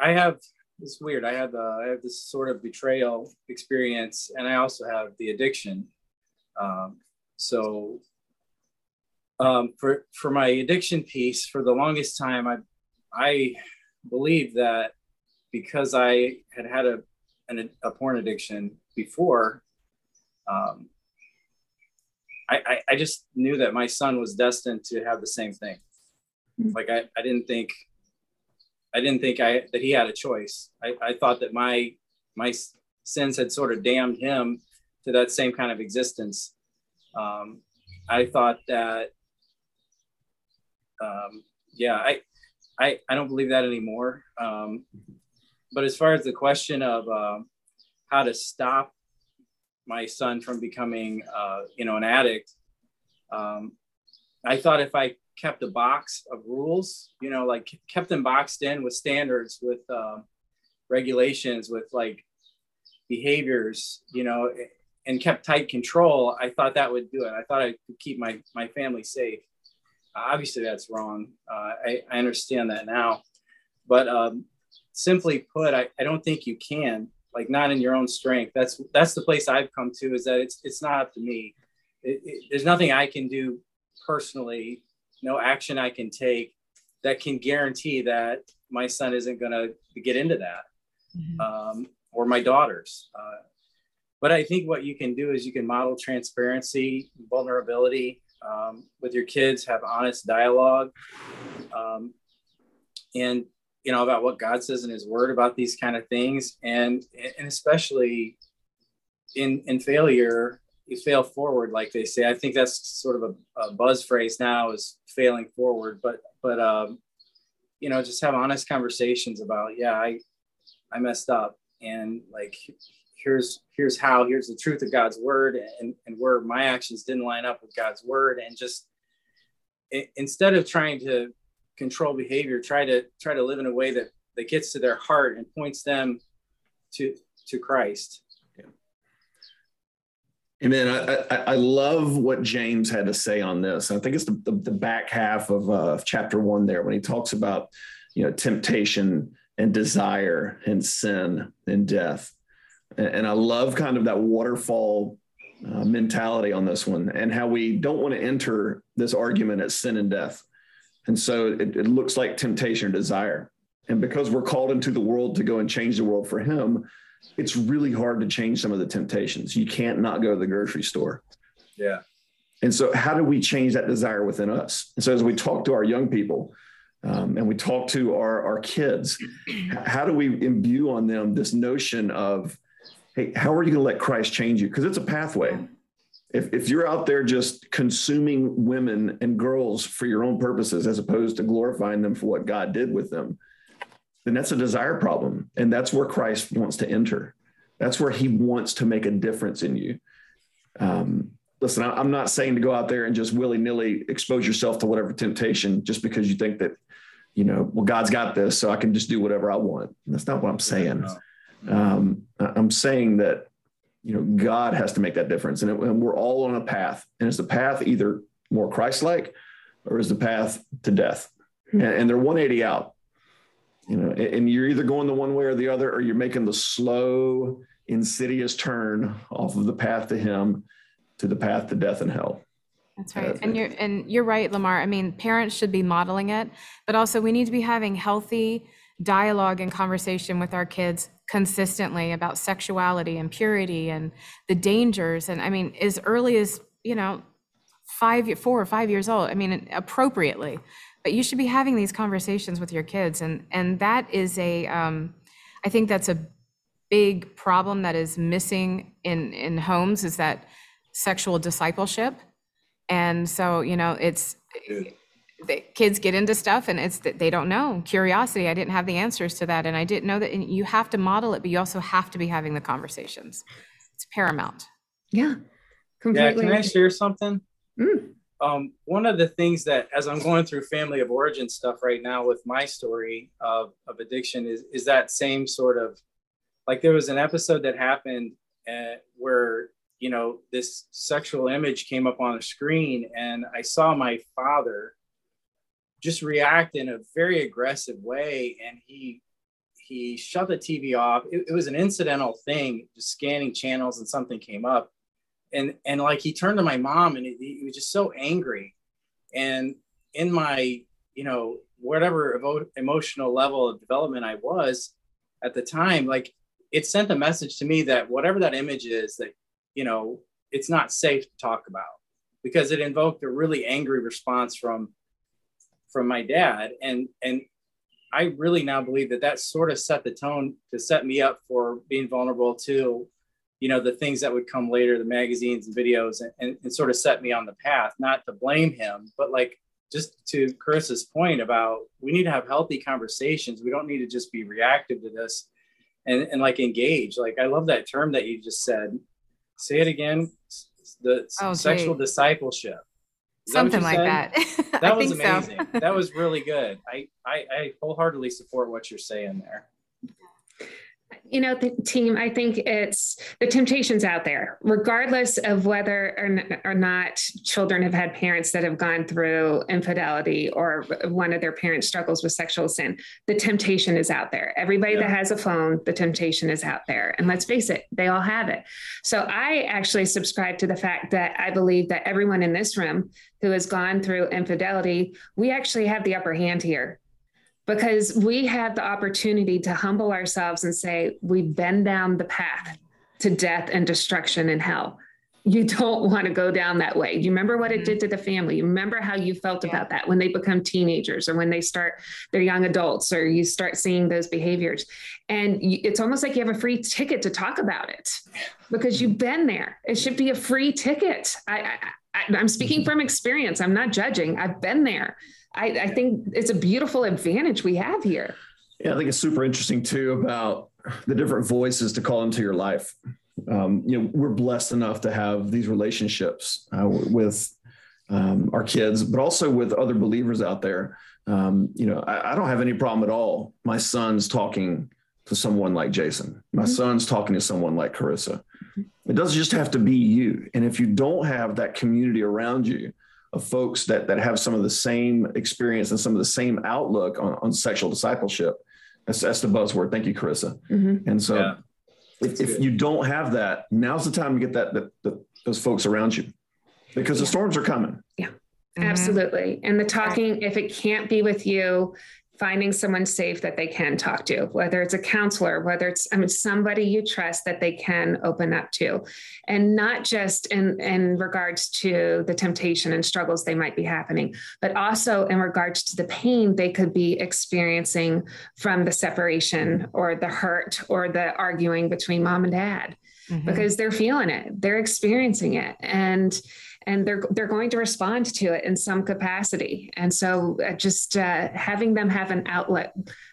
[0.00, 0.38] I have
[0.80, 1.24] it's weird.
[1.24, 5.30] I have uh, I have this sort of betrayal experience, and I also have the
[5.30, 5.86] addiction.
[6.60, 6.98] Um,
[7.36, 8.00] so
[9.40, 12.56] um, for for my addiction piece, for the longest time, I
[13.12, 13.54] I
[14.08, 14.92] believe that
[15.52, 17.00] because I had had a
[17.48, 19.62] an, a porn addiction before,
[20.48, 20.88] um,
[22.50, 25.78] I, I I just knew that my son was destined to have the same thing.
[26.74, 27.70] Like I, I didn't think
[28.94, 30.70] I didn't think I that he had a choice.
[30.82, 31.94] I, I thought that my
[32.36, 32.52] my
[33.04, 34.60] sins had sort of damned him
[35.04, 36.54] to that same kind of existence.
[37.14, 37.62] Um,
[38.08, 39.10] I thought that,
[41.02, 41.44] um,
[41.74, 42.20] yeah, I,
[42.78, 44.22] I I don't believe that anymore.
[44.40, 44.84] Um,
[45.72, 47.48] but as far as the question of um,
[48.08, 48.92] how to stop
[49.86, 52.52] my son from becoming, uh, you know, an addict,
[53.32, 53.72] um,
[54.44, 58.62] I thought if I kept a box of rules, you know, like kept them boxed
[58.62, 60.18] in with standards, with uh,
[60.88, 62.24] regulations, with like
[63.08, 64.50] behaviors, you know,
[65.06, 67.32] and kept tight control, I thought that would do it.
[67.32, 69.40] I thought I could keep my my family safe.
[70.14, 71.28] obviously, that's wrong.
[71.52, 73.22] Uh, I, I understand that now,
[73.88, 74.44] but um,
[74.92, 77.08] simply put, I, I don't think you can.
[77.34, 78.52] Like not in your own strength.
[78.54, 80.14] That's that's the place I've come to.
[80.14, 81.54] Is that it's it's not up to me.
[82.02, 83.58] It, it, there's nothing I can do
[84.06, 84.82] personally
[85.22, 86.54] no action I can take
[87.02, 90.64] that can guarantee that my son isn't going to get into that
[91.16, 91.40] mm-hmm.
[91.40, 93.10] um, or my daughters.
[93.14, 93.42] Uh,
[94.20, 99.14] but I think what you can do is you can model transparency, vulnerability um, with
[99.14, 100.90] your kids, have honest dialogue,
[101.76, 102.14] um,
[103.14, 103.44] and
[103.82, 107.04] you know about what God says in His Word about these kind of things, and
[107.36, 108.38] and especially
[109.34, 112.28] in in failure, you fail forward, like they say.
[112.28, 116.58] I think that's sort of a, a buzz phrase now is failing forward, but but
[116.60, 116.98] um,
[117.80, 120.18] you know, just have honest conversations about, yeah, I
[120.92, 122.56] I messed up, and like
[123.16, 127.24] here's here's how here's the truth of God's word, and and where my actions didn't
[127.24, 128.86] line up with God's word, and just
[130.16, 131.32] instead of trying to
[131.78, 134.96] control behavior, try to try to live in a way that that gets to their
[134.96, 136.18] heart and points them
[136.94, 137.14] to
[137.46, 138.22] to Christ
[140.64, 140.86] Amen.
[140.86, 143.90] I, I, I, love what James had to say on this.
[143.90, 147.00] I think it's the, the, the back half of, uh, chapter one there when he
[147.00, 147.68] talks about,
[148.14, 152.32] you know, temptation and desire and sin and death.
[152.96, 155.18] And, and I love kind of that waterfall
[155.66, 159.74] uh, mentality on this one and how we don't want to enter this argument as
[159.74, 160.42] sin and death.
[161.08, 163.50] And so it, it looks like temptation or desire.
[163.88, 166.84] And because we're called into the world to go and change the world for him,
[167.36, 169.56] it's really hard to change some of the temptations.
[169.56, 171.22] You can't not go to the grocery store.
[171.76, 172.00] Yeah.
[172.62, 174.92] And so, how do we change that desire within us?
[174.96, 176.52] And so, as we talk to our young people
[177.02, 179.18] um, and we talk to our, our kids,
[179.84, 182.56] how do we imbue on them this notion of,
[183.16, 184.68] hey, how are you going to let Christ change you?
[184.68, 185.58] Because it's a pathway.
[186.32, 190.98] If, if you're out there just consuming women and girls for your own purposes, as
[190.98, 193.38] opposed to glorifying them for what God did with them,
[194.24, 195.50] then that's a desire problem.
[195.56, 197.34] And that's where Christ wants to enter.
[197.78, 199.98] That's where he wants to make a difference in you.
[200.78, 204.78] Um, listen, I'm not saying to go out there and just willy nilly expose yourself
[204.78, 206.72] to whatever temptation just because you think that,
[207.34, 209.96] you know, well, God's got this, so I can just do whatever I want.
[210.06, 211.04] That's not what I'm saying.
[211.68, 213.48] Um, I'm saying that,
[214.04, 215.62] you know, God has to make that difference.
[215.62, 217.06] And, it, and we're all on a path.
[217.20, 219.34] And it's the path either more Christ like
[219.84, 221.28] or is the path to death?
[221.72, 222.94] And, and they're 180 out
[223.88, 226.44] you know and you're either going the one way or the other or you're making
[226.44, 230.64] the slow insidious turn off of the path to him
[231.18, 232.40] to the path to death and hell
[232.96, 236.48] that's right and you're and you're right lamar i mean parents should be modeling it
[236.86, 238.64] but also we need to be having healthy
[239.02, 244.12] dialogue and conversation with our kids consistently about sexuality and purity and
[244.48, 245.28] the dangers.
[245.28, 247.22] And I mean, as early as, you know,
[247.84, 250.58] five, four or five years old, I mean, appropriately.
[251.04, 253.20] But you should be having these conversations with your kids.
[253.22, 255.14] And, and that is a, um,
[255.64, 256.18] I think that's a
[256.90, 260.44] big problem that is missing in, in homes is that
[260.92, 262.14] sexual discipleship.
[262.88, 264.36] And so, you know, it's,
[265.46, 268.86] the kids get into stuff and it's that they don't know curiosity i didn't have
[268.86, 271.40] the answers to that and i didn't know that and you have to model it
[271.40, 273.44] but you also have to be having the conversations
[273.94, 274.66] it's paramount
[275.10, 275.34] yeah
[276.00, 276.44] completely.
[276.44, 277.40] yeah can i share something
[277.78, 278.12] mm.
[278.42, 282.02] Um, one of the things that as i'm going through family of origin stuff right
[282.02, 285.98] now with my story of, of addiction is is that same sort of
[286.66, 288.32] like there was an episode that happened
[288.68, 293.94] uh, where you know this sexual image came up on the screen and i saw
[293.94, 294.94] my father
[296.02, 299.22] just react in a very aggressive way and he
[299.86, 301.24] he shut the tv off.
[301.30, 304.91] It, it, was an incidental thing just scanning channels and something came up
[305.52, 308.74] and and like he turned to my mom and he, he was just so angry.
[309.34, 309.76] And
[310.14, 310.82] in my
[311.14, 312.40] you know whatever
[312.76, 314.94] emotional level of development i was
[315.42, 316.32] at the time like
[316.70, 319.34] it sent a message to me that whatever that image is that
[319.74, 321.84] you know it's not safe to talk about
[322.42, 324.90] because it invoked a really angry response from
[325.92, 326.72] from my dad.
[326.82, 327.42] And and
[328.12, 331.40] i really now believe that that sort of set the tone to set me up
[331.48, 333.06] for being vulnerable to
[333.62, 336.74] you know the things that would come later the magazines and videos and, and, and
[336.74, 339.58] sort of set me on the path not to blame him but like
[339.92, 343.60] just to Carissa's point about we need to have healthy conversations.
[343.62, 345.48] We don't need to just be reactive to this
[346.06, 347.18] and, and like engage.
[347.18, 348.98] Like I love that term that you just said.
[349.58, 350.32] Say it again.
[351.02, 352.80] The oh, sexual discipleship.
[353.46, 354.34] Something like that.
[354.82, 355.58] That was amazing.
[355.72, 355.78] So.
[355.78, 356.80] that was really good.
[356.92, 359.68] I, I, I wholeheartedly support what you're saying there
[361.32, 366.14] you know, the team, I think it's the temptations out there, regardless of whether
[366.62, 371.52] or, not children have had parents that have gone through infidelity or one of their
[371.52, 372.98] parents struggles with sexual sin.
[373.26, 374.52] The temptation is out there.
[374.58, 375.00] Everybody yeah.
[375.00, 377.14] that has a phone, the temptation is out there.
[377.16, 378.64] And let's face it, they all have it.
[379.02, 383.10] So I actually subscribe to the fact that I believe that everyone in this room
[383.40, 387.00] who has gone through infidelity, we actually have the upper hand here
[387.66, 392.78] because we have the opportunity to humble ourselves and say, we've been down the path
[393.20, 394.98] to death and destruction and hell.
[395.44, 397.18] You don't want to go down that way.
[397.18, 397.84] Do you remember what it mm-hmm.
[397.84, 398.56] did to the family.
[398.56, 399.70] You remember how you felt yeah.
[399.70, 401.94] about that when they become teenagers or when they start,
[402.32, 404.84] they're young adults or you start seeing those behaviors.
[405.28, 408.10] And it's almost like you have a free ticket to talk about it
[408.70, 409.78] because you've been there.
[409.84, 411.36] It should be a free ticket.
[411.46, 411.78] I,
[412.12, 412.90] I, I'm speaking mm-hmm.
[412.90, 413.60] from experience.
[413.60, 414.38] I'm not judging.
[414.38, 415.16] I've been there.
[415.54, 418.34] I, I think it's a beautiful advantage we have here.
[418.80, 420.70] Yeah, I think it's super interesting too about
[421.06, 422.94] the different voices to call into your life.
[423.50, 427.54] Um, you know, we're blessed enough to have these relationships uh, with
[428.08, 430.98] um, our kids, but also with other believers out there.
[431.26, 433.54] Um, you know, I, I, don't have any problem at all.
[433.64, 434.90] My son's talking
[435.26, 436.42] to someone like Jason.
[436.52, 436.72] My mm-hmm.
[436.72, 438.42] son's talking to someone like Carissa.
[438.76, 438.82] Mm-hmm.
[439.10, 440.50] It doesn't just have to be you.
[440.52, 442.92] And if you don't have that community around you,
[443.32, 446.60] of folks that that have some of the same experience and some of the same
[446.64, 448.56] outlook on, on sexual discipleship.
[449.06, 449.90] That's, that's the buzzword.
[449.90, 450.60] Thank you, Carissa.
[450.70, 451.08] Mm-hmm.
[451.08, 451.54] And so, yeah,
[452.20, 455.58] if, if, you don't have that, now's the time to get that, that, that those
[455.62, 456.32] folks around you,
[456.94, 457.22] because yeah.
[457.22, 458.00] the storms are coming.
[458.16, 458.84] Yeah, mm-hmm.
[458.84, 459.60] absolutely.
[459.64, 461.94] And the talking, if it can't be with you,
[462.42, 466.16] finding someone safe that they can talk to, whether it's a counselor, whether it's I
[466.16, 469.04] mean, somebody you trust that they can open up to,
[469.46, 474.34] and not just in, in regards to the temptation and struggles they might be happening,
[474.60, 478.24] but also in regards to the pain they could be experiencing
[478.56, 482.96] from the separation or the hurt or the arguing between mom and dad.
[483.30, 483.46] Mm-hmm.
[483.46, 485.76] Because they're feeling it, they're experiencing it.
[485.78, 486.36] And
[486.86, 491.16] and they're they're going to respond to it in some capacity and so uh, just
[491.16, 492.92] uh, having them have an outlet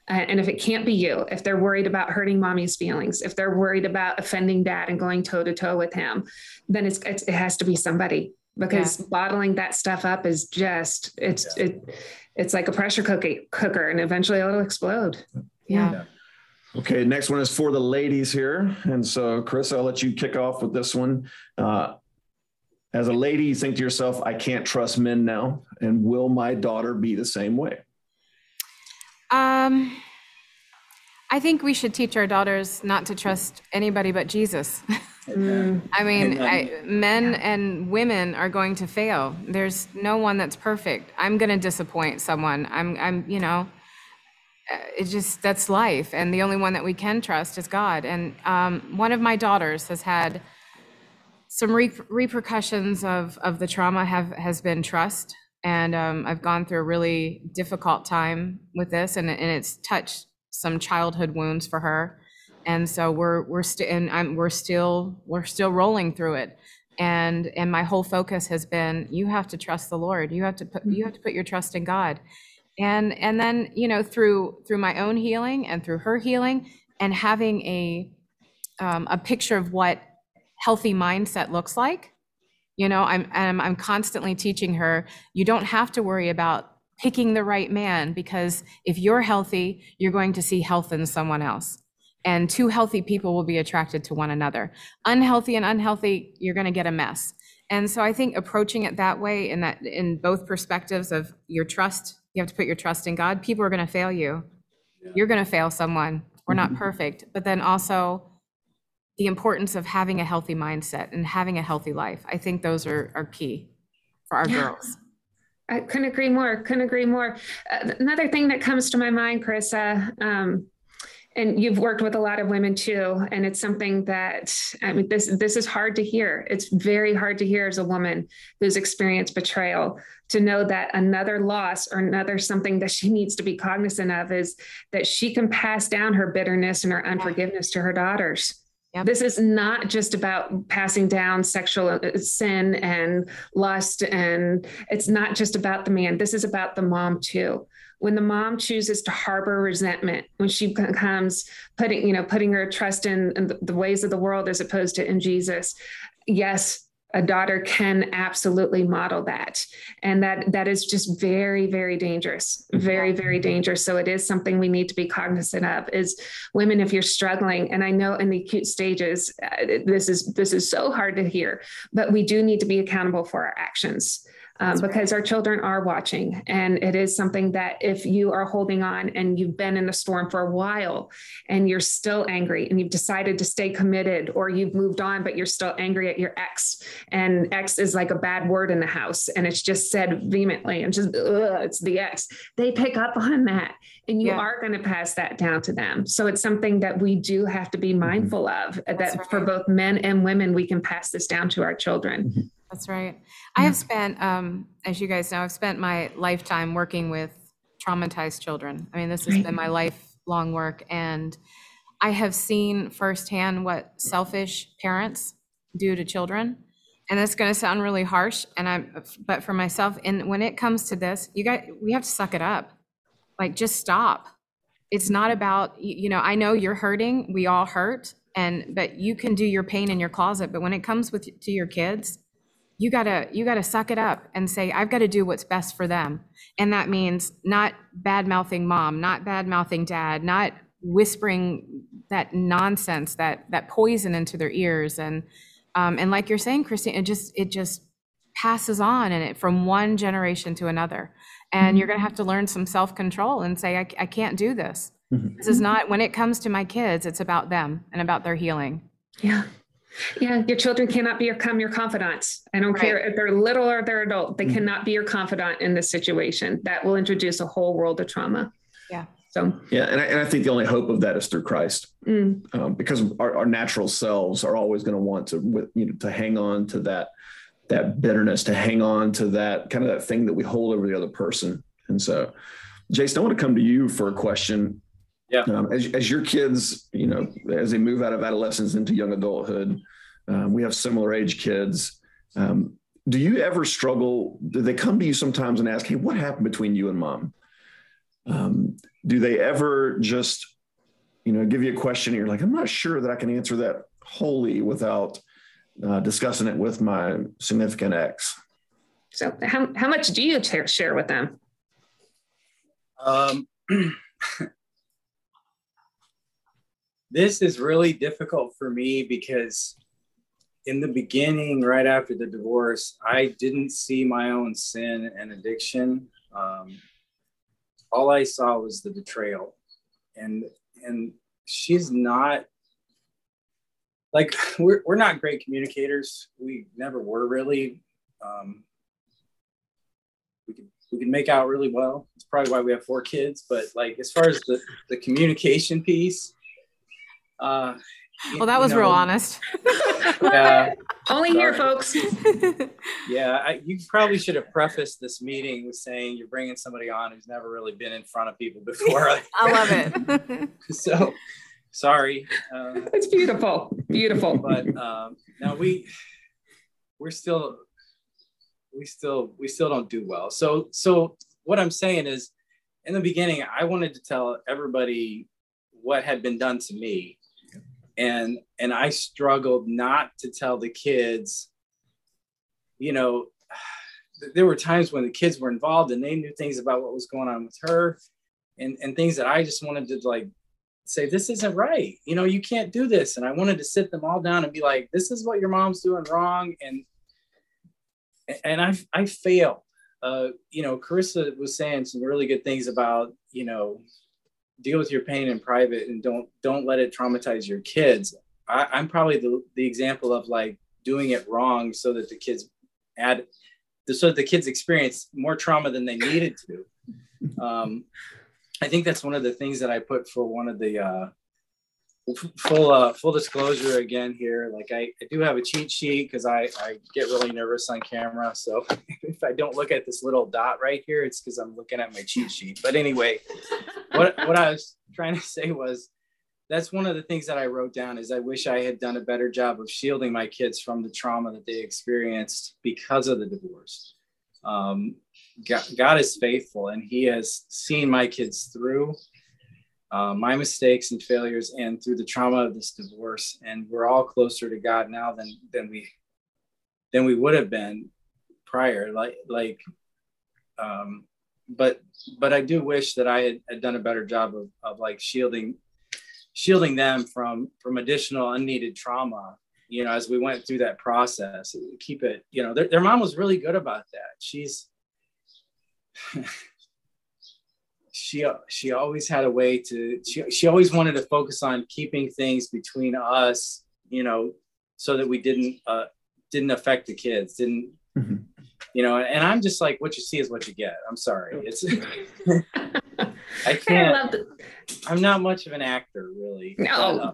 [0.10, 3.36] uh, and if it can't be you if they're worried about hurting mommy's feelings if
[3.36, 6.24] they're worried about offending dad and going toe to toe with him
[6.68, 9.06] then it's, it's, it has to be somebody because yeah.
[9.10, 11.66] bottling that stuff up is just it's yeah.
[11.66, 12.00] it
[12.36, 15.26] it's like a pressure cooker cooker and eventually it'll explode
[15.68, 15.92] yeah.
[15.92, 16.04] yeah.
[16.76, 18.76] Okay, next one is for the ladies here.
[18.84, 21.28] And so, Chris, I'll let you kick off with this one.
[21.58, 21.96] Uh,
[22.94, 25.64] as a lady, you think to yourself, I can't trust men now.
[25.80, 27.80] And will my daughter be the same way?
[29.32, 29.96] Um,
[31.30, 34.82] I think we should teach our daughters not to trust anybody but Jesus.
[35.28, 35.82] Mm.
[35.94, 39.36] I mean, I, men and women are going to fail.
[39.48, 41.12] There's no one that's perfect.
[41.18, 42.68] I'm going to disappoint someone.
[42.72, 43.70] I'm, I'm, you know,
[44.72, 48.06] uh, it's just that's life and the only one that we can trust is god
[48.06, 50.40] and um, one of my daughters has had
[51.50, 55.36] some re- repercussions of of the trauma have has been trust.
[55.62, 60.28] And um, i've gone through a really difficult time with this and, and it's touched
[60.52, 62.22] some childhood wounds for her.
[62.66, 66.58] And so we're we're still and I'm, we're still we're still rolling through it.
[67.00, 70.32] And and my whole focus has been you have to trust the lord.
[70.32, 72.20] You have to put you have to put your trust in god.
[72.78, 77.14] And and then you know through through my own healing and through her healing and
[77.14, 78.12] having a
[78.80, 80.00] um, a picture of what
[80.60, 82.14] healthy mindset looks like
[82.76, 87.34] you know I'm, I'm i'm constantly teaching her you don't have to worry about picking
[87.34, 91.82] the right man because if you're healthy you're going to see health in someone else
[92.26, 94.72] and two healthy people will be attracted to one another
[95.06, 97.34] unhealthy and unhealthy you're going to get a mess
[97.70, 101.66] and so i think approaching it that way in that in both perspectives of your
[101.66, 103.42] trust you have to put your trust in God.
[103.42, 104.44] People are going to fail you.
[105.04, 105.12] Yeah.
[105.16, 106.24] You're going to fail someone.
[106.48, 106.78] We're not mm-hmm.
[106.78, 107.26] perfect.
[107.34, 108.24] But then also
[109.20, 112.24] the importance of having a healthy mindset and having a healthy life.
[112.26, 113.70] I think those are, are key
[114.28, 114.62] for our yeah.
[114.62, 114.98] girls.
[115.70, 116.64] I couldn't agree more.
[116.64, 117.38] Couldn't agree more.
[117.70, 120.66] Uh, another thing that comes to my mind, Carissa, um,
[121.36, 124.52] and you've worked with a lot of women too and it's something that
[124.82, 127.84] i mean this this is hard to hear it's very hard to hear as a
[127.84, 128.28] woman
[128.60, 133.44] who's experienced betrayal to know that another loss or another something that she needs to
[133.44, 134.56] be cognizant of is
[134.92, 138.60] that she can pass down her bitterness and her unforgiveness to her daughters
[138.94, 139.06] Yep.
[139.06, 145.36] This is not just about passing down sexual uh, sin and lust, and it's not
[145.36, 146.18] just about the man.
[146.18, 147.68] This is about the mom too
[148.00, 151.46] when the mom chooses to harbor resentment when she becomes
[151.78, 154.96] putting you know putting her trust in, in the ways of the world as opposed
[154.96, 155.76] to in jesus
[156.26, 159.66] yes a daughter can absolutely model that.
[160.04, 163.84] And that that is just very very dangerous very very dangerous.
[163.84, 166.20] So it is something we need to be cognizant of is
[166.54, 170.54] women if you're struggling and i know in the acute stages uh, this is this
[170.54, 171.62] is so hard to hear
[171.94, 174.26] but we do need to be accountable for our actions
[174.60, 175.14] um, because right.
[175.14, 176.42] our children are watching.
[176.48, 179.94] And it is something that if you are holding on and you've been in the
[179.94, 181.12] storm for a while
[181.48, 185.38] and you're still angry and you've decided to stay committed or you've moved on, but
[185.38, 188.88] you're still angry at your ex, and ex is like a bad word in the
[188.88, 193.46] house and it's just said vehemently and just, it's the ex, they pick up on
[193.46, 193.76] that.
[194.08, 194.40] And you yeah.
[194.40, 196.08] are going to pass that down to them.
[196.08, 198.00] So it's something that we do have to be mm-hmm.
[198.00, 199.30] mindful of that right.
[199.30, 202.30] for both men and women, we can pass this down to our children.
[202.30, 202.42] Mm-hmm.
[202.72, 203.20] That's right.
[203.56, 207.32] I have spent, um, as you guys know, I've spent my lifetime working with
[207.86, 208.88] traumatized children.
[208.94, 211.36] I mean, this has been my lifelong work, and
[212.00, 215.34] I have seen firsthand what selfish parents
[215.78, 216.58] do to children.
[217.10, 220.58] And it's going to sound really harsh, and I'm, but for myself, and when it
[220.58, 222.72] comes to this, you guys, we have to suck it up.
[223.40, 224.28] Like, just stop.
[224.92, 227.34] It's not about, you know, I know you're hurting.
[227.34, 230.52] We all hurt, and but you can do your pain in your closet.
[230.52, 232.20] But when it comes with to your kids,
[232.80, 235.78] you gotta you gotta suck it up and say i've got to do what's best
[235.78, 236.22] for them.
[236.58, 243.16] And that means not bad mouthing mom not bad mouthing dad not whispering that nonsense
[243.16, 244.98] that that poison into their ears.
[244.98, 245.24] And
[245.76, 247.84] um, and like you're saying christine it just it just
[248.36, 251.14] passes on and it from one generation to another.
[251.52, 251.78] And mm-hmm.
[251.78, 254.92] you're going to have to learn some self-control and say i, I can't do this.
[255.14, 255.38] Mm-hmm.
[255.38, 258.36] this is not when it comes to my kids it's about them and about their
[258.36, 258.90] healing.
[259.22, 259.44] Yeah
[260.20, 262.44] yeah, your children cannot become your confidants.
[262.54, 262.82] I don't right.
[262.82, 264.38] care if they're little or they're adult.
[264.38, 264.54] They mm-hmm.
[264.54, 266.60] cannot be your confidant in this situation.
[266.64, 268.52] That will introduce a whole world of trauma.
[268.90, 269.06] Yeah.
[269.30, 271.88] So yeah, and I, and I think the only hope of that is through Christ,
[272.06, 272.44] mm.
[272.56, 276.12] um, because our, our, natural selves are always going to want to you know to
[276.12, 277.10] hang on to that
[277.68, 280.88] that bitterness, to hang on to that kind of that thing that we hold over
[280.88, 281.64] the other person.
[281.88, 282.34] And so,
[282.92, 284.82] Jason, I want to come to you for a question.
[285.30, 285.42] Yeah.
[285.42, 289.14] Um, as, as your kids, you know, as they move out of adolescence into young
[289.14, 289.80] adulthood,
[290.28, 292.00] um, we have similar age kids.
[292.36, 292.74] Um,
[293.08, 294.40] do you ever struggle?
[294.50, 297.34] Do they come to you sometimes and ask, "Hey, what happened between you and mom?"
[298.26, 300.46] Um, do they ever just,
[301.26, 303.36] you know, give you a question and you're like, "I'm not sure that I can
[303.36, 305.20] answer that wholly without
[305.84, 308.40] uh, discussing it with my significant ex."
[309.12, 311.40] So, how how much do you share with them?
[313.04, 313.48] Um.
[317.12, 319.76] this is really difficult for me because
[320.66, 326.08] in the beginning, right after the divorce, I didn't see my own sin and addiction.
[326.34, 326.78] Um,
[327.92, 329.56] all I saw was the betrayal,
[330.16, 330.44] and
[330.86, 331.14] and
[331.46, 332.46] she's not
[334.14, 336.28] like we're we're not great communicators.
[336.38, 337.82] We never were really.
[338.24, 338.64] Um,
[340.48, 342.08] we could we can make out really well.
[342.16, 343.46] It's probably why we have four kids.
[343.48, 346.34] But like as far as the the communication piece,
[347.40, 347.76] uh,
[348.38, 349.40] well, that was know, real honest.
[350.22, 350.74] yeah.
[351.10, 351.96] Only here, folks.
[353.10, 357.14] yeah, I, you probably should have prefaced this meeting with saying you're bringing somebody on
[357.14, 359.10] who's never really been in front of people before.
[359.36, 360.50] I love it.
[360.72, 361.14] so,
[361.72, 362.28] sorry.
[362.54, 364.38] Uh, it's beautiful, beautiful.
[364.38, 365.88] But um, now we
[367.00, 367.58] we're still
[368.78, 370.30] we still we still don't do well.
[370.30, 372.32] So so what I'm saying is,
[372.84, 375.28] in the beginning, I wanted to tell everybody
[375.82, 377.18] what had been done to me
[378.00, 381.50] and and i struggled not to tell the kids
[382.80, 383.28] you know
[384.34, 387.06] there were times when the kids were involved and they knew things about what was
[387.06, 388.00] going on with her
[388.58, 390.28] and and things that i just wanted to like
[390.90, 391.98] say this isn't right.
[392.06, 393.18] You know you can't do this.
[393.18, 395.50] And i wanted to sit them all down and be like this is what your
[395.50, 396.56] mom's doing wrong.
[396.62, 396.84] And
[398.44, 399.62] and i i failed.
[400.02, 403.82] Uh you know carissa was saying some really good things about you know
[404.62, 408.16] deal with your pain in private and don't don't let it traumatize your kids.
[408.48, 412.50] I, i'm probably the, the example of like doing it wrong so that the kids
[412.98, 413.26] add
[413.92, 416.66] so that the kids experience more trauma than they needed to.
[417.44, 417.86] Um,
[418.62, 421.10] i think that's one of the things that i put for one of the uh,
[422.38, 424.52] full uh, full disclosure again here.
[424.54, 427.80] Like I, I do have a cheat sheet because I, I get really nervous on
[427.82, 428.32] camera.
[428.34, 428.66] So
[429.20, 431.94] if i don't look at this little dot right here it's because i'm looking at
[431.94, 432.60] my cheat sheet.
[432.64, 433.20] But anyway
[433.92, 435.90] what, what i was trying to say was
[436.50, 438.98] that's one of the things that i wrote down is i wish i had done
[438.98, 443.20] a better job of shielding my kids from the trauma that they experienced because of
[443.20, 443.96] the divorce.
[444.44, 444.96] Um,
[445.48, 448.96] God, God is faithful and he has seen my kids through
[449.92, 454.04] uh, my mistakes and failures and through the trauma of this divorce and we're all
[454.04, 455.90] closer to god now than than we
[456.94, 457.90] than we would have been
[458.46, 459.60] prior like like
[460.58, 461.06] um
[461.48, 461.82] but
[462.20, 465.00] but i do wish that i had, had done a better job of, of like
[465.00, 465.56] shielding
[466.34, 469.36] shielding them from from additional unneeded trauma
[469.70, 471.56] you know as we went through that process.
[471.80, 474.18] Keep it you know their, their mom was really good about that.
[474.20, 474.68] She's
[478.10, 482.10] she she always had a way to she, she always wanted to focus on keeping
[482.10, 484.34] things between us you know
[484.78, 485.86] so that we didn't uh
[486.32, 488.16] didn't affect the kids didn't mm-hmm.
[488.74, 490.76] you know and i'm just like what you see is what you get.
[490.90, 491.42] I'm sorry.
[491.46, 491.64] It's
[493.46, 496.56] i can't I i'm not much of an actor really.
[496.58, 496.98] No.
[496.98, 497.12] But, uh,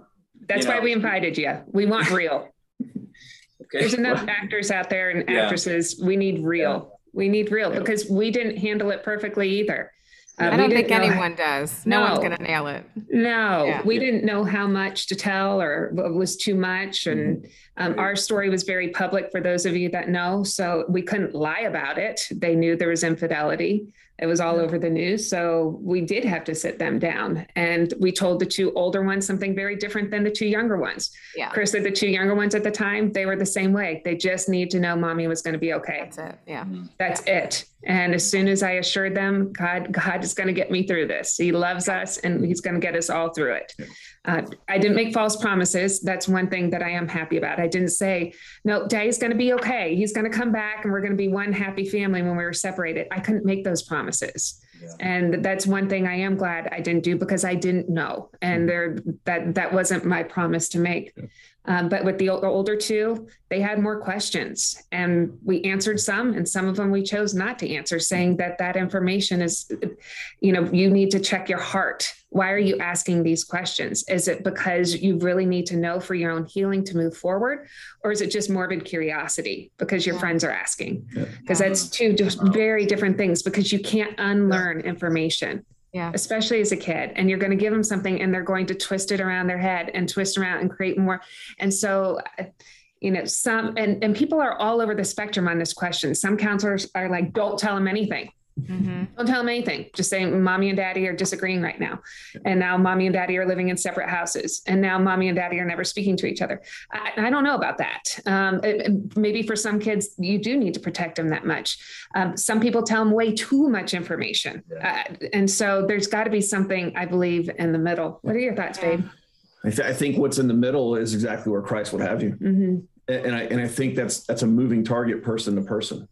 [0.48, 0.82] that's why know.
[0.82, 1.62] we invited you.
[1.68, 2.50] We want real.
[2.82, 3.80] Okay.
[3.80, 5.98] There's enough actors out there and actresses.
[5.98, 6.06] Yeah.
[6.06, 6.72] we need real.
[6.72, 6.96] Yeah.
[7.14, 7.80] we need real yeah.
[7.80, 9.92] because we didn't handle it perfectly either
[10.40, 11.86] uh, I don't think anyone how, does.
[11.86, 12.86] No, no, one's going to nail it.
[13.10, 13.82] No, yeah.
[13.84, 17.08] we didn't know how much to tell or what was too much.
[17.08, 17.48] And mm-hmm.
[17.78, 20.44] Um, our story was very public for those of you that know.
[20.44, 22.22] So we couldn't lie about it.
[22.32, 23.88] They knew there was infidelity.
[24.18, 25.30] It was all over the news.
[25.30, 27.46] So we did have to sit them down.
[27.58, 31.12] And we told the two older ones something very different than the two younger ones.
[31.36, 31.50] Yeah.
[31.50, 34.02] Chris said the two younger ones at the time, they were the same way.
[34.06, 36.00] They just need to know mommy was going to be okay.
[36.04, 36.40] That's it.
[36.48, 36.64] Yeah.
[36.64, 36.86] Mm-hmm.
[36.98, 37.66] That's it.
[37.84, 41.08] And as soon as I assured them, God, God is going to get me through
[41.08, 41.36] this.
[41.36, 43.74] He loves us and he's going to get us all through it.
[44.26, 46.02] Uh, I didn't make false promises.
[46.02, 47.60] That's one thing that I am happy about.
[47.60, 49.96] I didn't say, no, Daddy's going to be okay.
[49.96, 52.44] He's going to come back and we're going to be one happy family when we
[52.44, 53.08] were separated.
[53.12, 54.62] I couldn't make those promises.
[54.82, 54.90] Yeah.
[55.00, 58.30] And that's one thing I am glad I didn't do because I didn't know.
[58.42, 58.68] And mm-hmm.
[58.68, 61.14] there that that wasn't my promise to make.
[61.16, 61.26] Yeah.
[61.68, 66.48] Um, but with the older two, they had more questions and we answered some and
[66.48, 69.72] some of them we chose not to answer saying that that information is
[70.42, 72.14] you know you need to check your heart.
[72.30, 74.04] Why are you asking these questions?
[74.10, 77.68] Is it because you really need to know for your own healing to move forward
[78.04, 80.22] or is it just morbid curiosity because your yeah.
[80.22, 81.08] friends are asking?
[81.42, 81.68] Because yeah.
[81.68, 85.66] that's two just very different things because you can't unlearn information
[85.96, 86.12] yeah.
[86.14, 87.14] especially as a kid.
[87.16, 89.58] And you're going to give them something and they're going to twist it around their
[89.58, 91.22] head and twist around and create more.
[91.58, 92.44] And so, uh,
[93.00, 96.14] you know, some, and, and people are all over the spectrum on this question.
[96.14, 98.30] Some counselors are like, don't tell them anything.
[98.60, 99.04] Mm-hmm.
[99.18, 99.90] Don't tell them anything.
[99.94, 102.00] Just say mommy and daddy are disagreeing right now.
[102.46, 104.62] And now mommy and daddy are living in separate houses.
[104.66, 106.62] And now mommy and daddy are never speaking to each other.
[106.92, 108.18] I, I don't know about that.
[108.26, 111.78] Um, it, maybe for some kids, you do need to protect them that much.
[112.16, 114.64] Um, some people tell them way too much information.
[114.82, 115.04] Uh,
[115.34, 118.20] and so there's got to be something, I believe, in the middle.
[118.22, 119.06] What are your thoughts, babe?
[119.66, 122.32] I, th- I think what's in the middle is exactly where Christ would have you.
[122.32, 122.78] Mm-hmm.
[123.08, 126.08] And I, and I think that's, that's a moving target person to person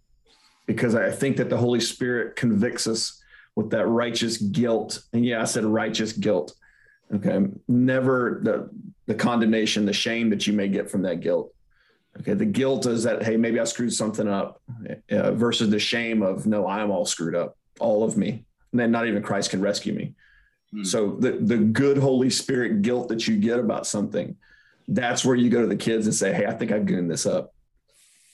[0.66, 3.22] because I think that the Holy Spirit convicts us
[3.56, 5.04] with that righteous guilt.
[5.14, 6.54] And yeah, I said righteous guilt.
[7.14, 7.46] Okay.
[7.68, 8.70] Never the,
[9.06, 11.54] the condemnation, the shame that you may get from that guilt.
[12.20, 14.62] Okay, the guilt is that hey, maybe I screwed something up,
[15.10, 18.92] uh, versus the shame of no, I'm all screwed up, all of me, and then
[18.92, 20.14] not even Christ can rescue me.
[20.72, 20.84] Hmm.
[20.84, 24.36] So the the good Holy Spirit guilt that you get about something,
[24.88, 27.26] that's where you go to the kids and say, hey, I think I've gooned this
[27.26, 27.53] up.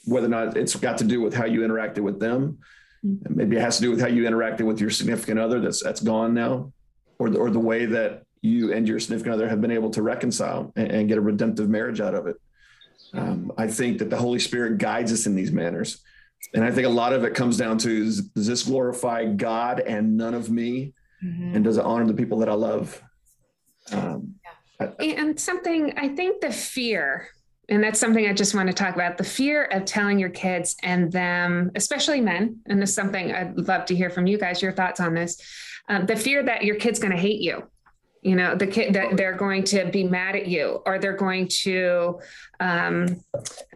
[0.10, 2.60] Whether or not it's got to do with how you interacted with them,
[3.01, 3.16] hmm.
[3.30, 6.01] maybe it has to do with how you interacted with your significant other that's that's
[6.01, 6.72] gone now,
[7.20, 10.01] or the, or the way that you and your significant other have been able to
[10.01, 12.38] reconcile and, and get a redemptive marriage out of it.
[13.14, 16.01] Um, I think that the Holy Spirit guides us in these manners.
[16.53, 19.82] And I think a lot of it comes down to is, does this glorify God
[19.82, 20.93] and none of me?
[21.24, 21.55] Mm-hmm.
[21.55, 23.01] And does it honor the people that I love?
[23.91, 24.36] Um,
[24.80, 24.91] yeah.
[24.99, 27.28] I, and something, I think the fear,
[27.70, 30.76] and that's something I just want to talk about the fear of telling your kids
[30.84, 32.59] and them, especially men.
[32.65, 35.41] And this is something I'd love to hear from you guys, your thoughts on this.
[35.88, 37.63] Um, the fear that your kid's going to hate you
[38.22, 41.47] you know the kid that they're going to be mad at you or they're going
[41.47, 42.20] to
[42.59, 43.24] um,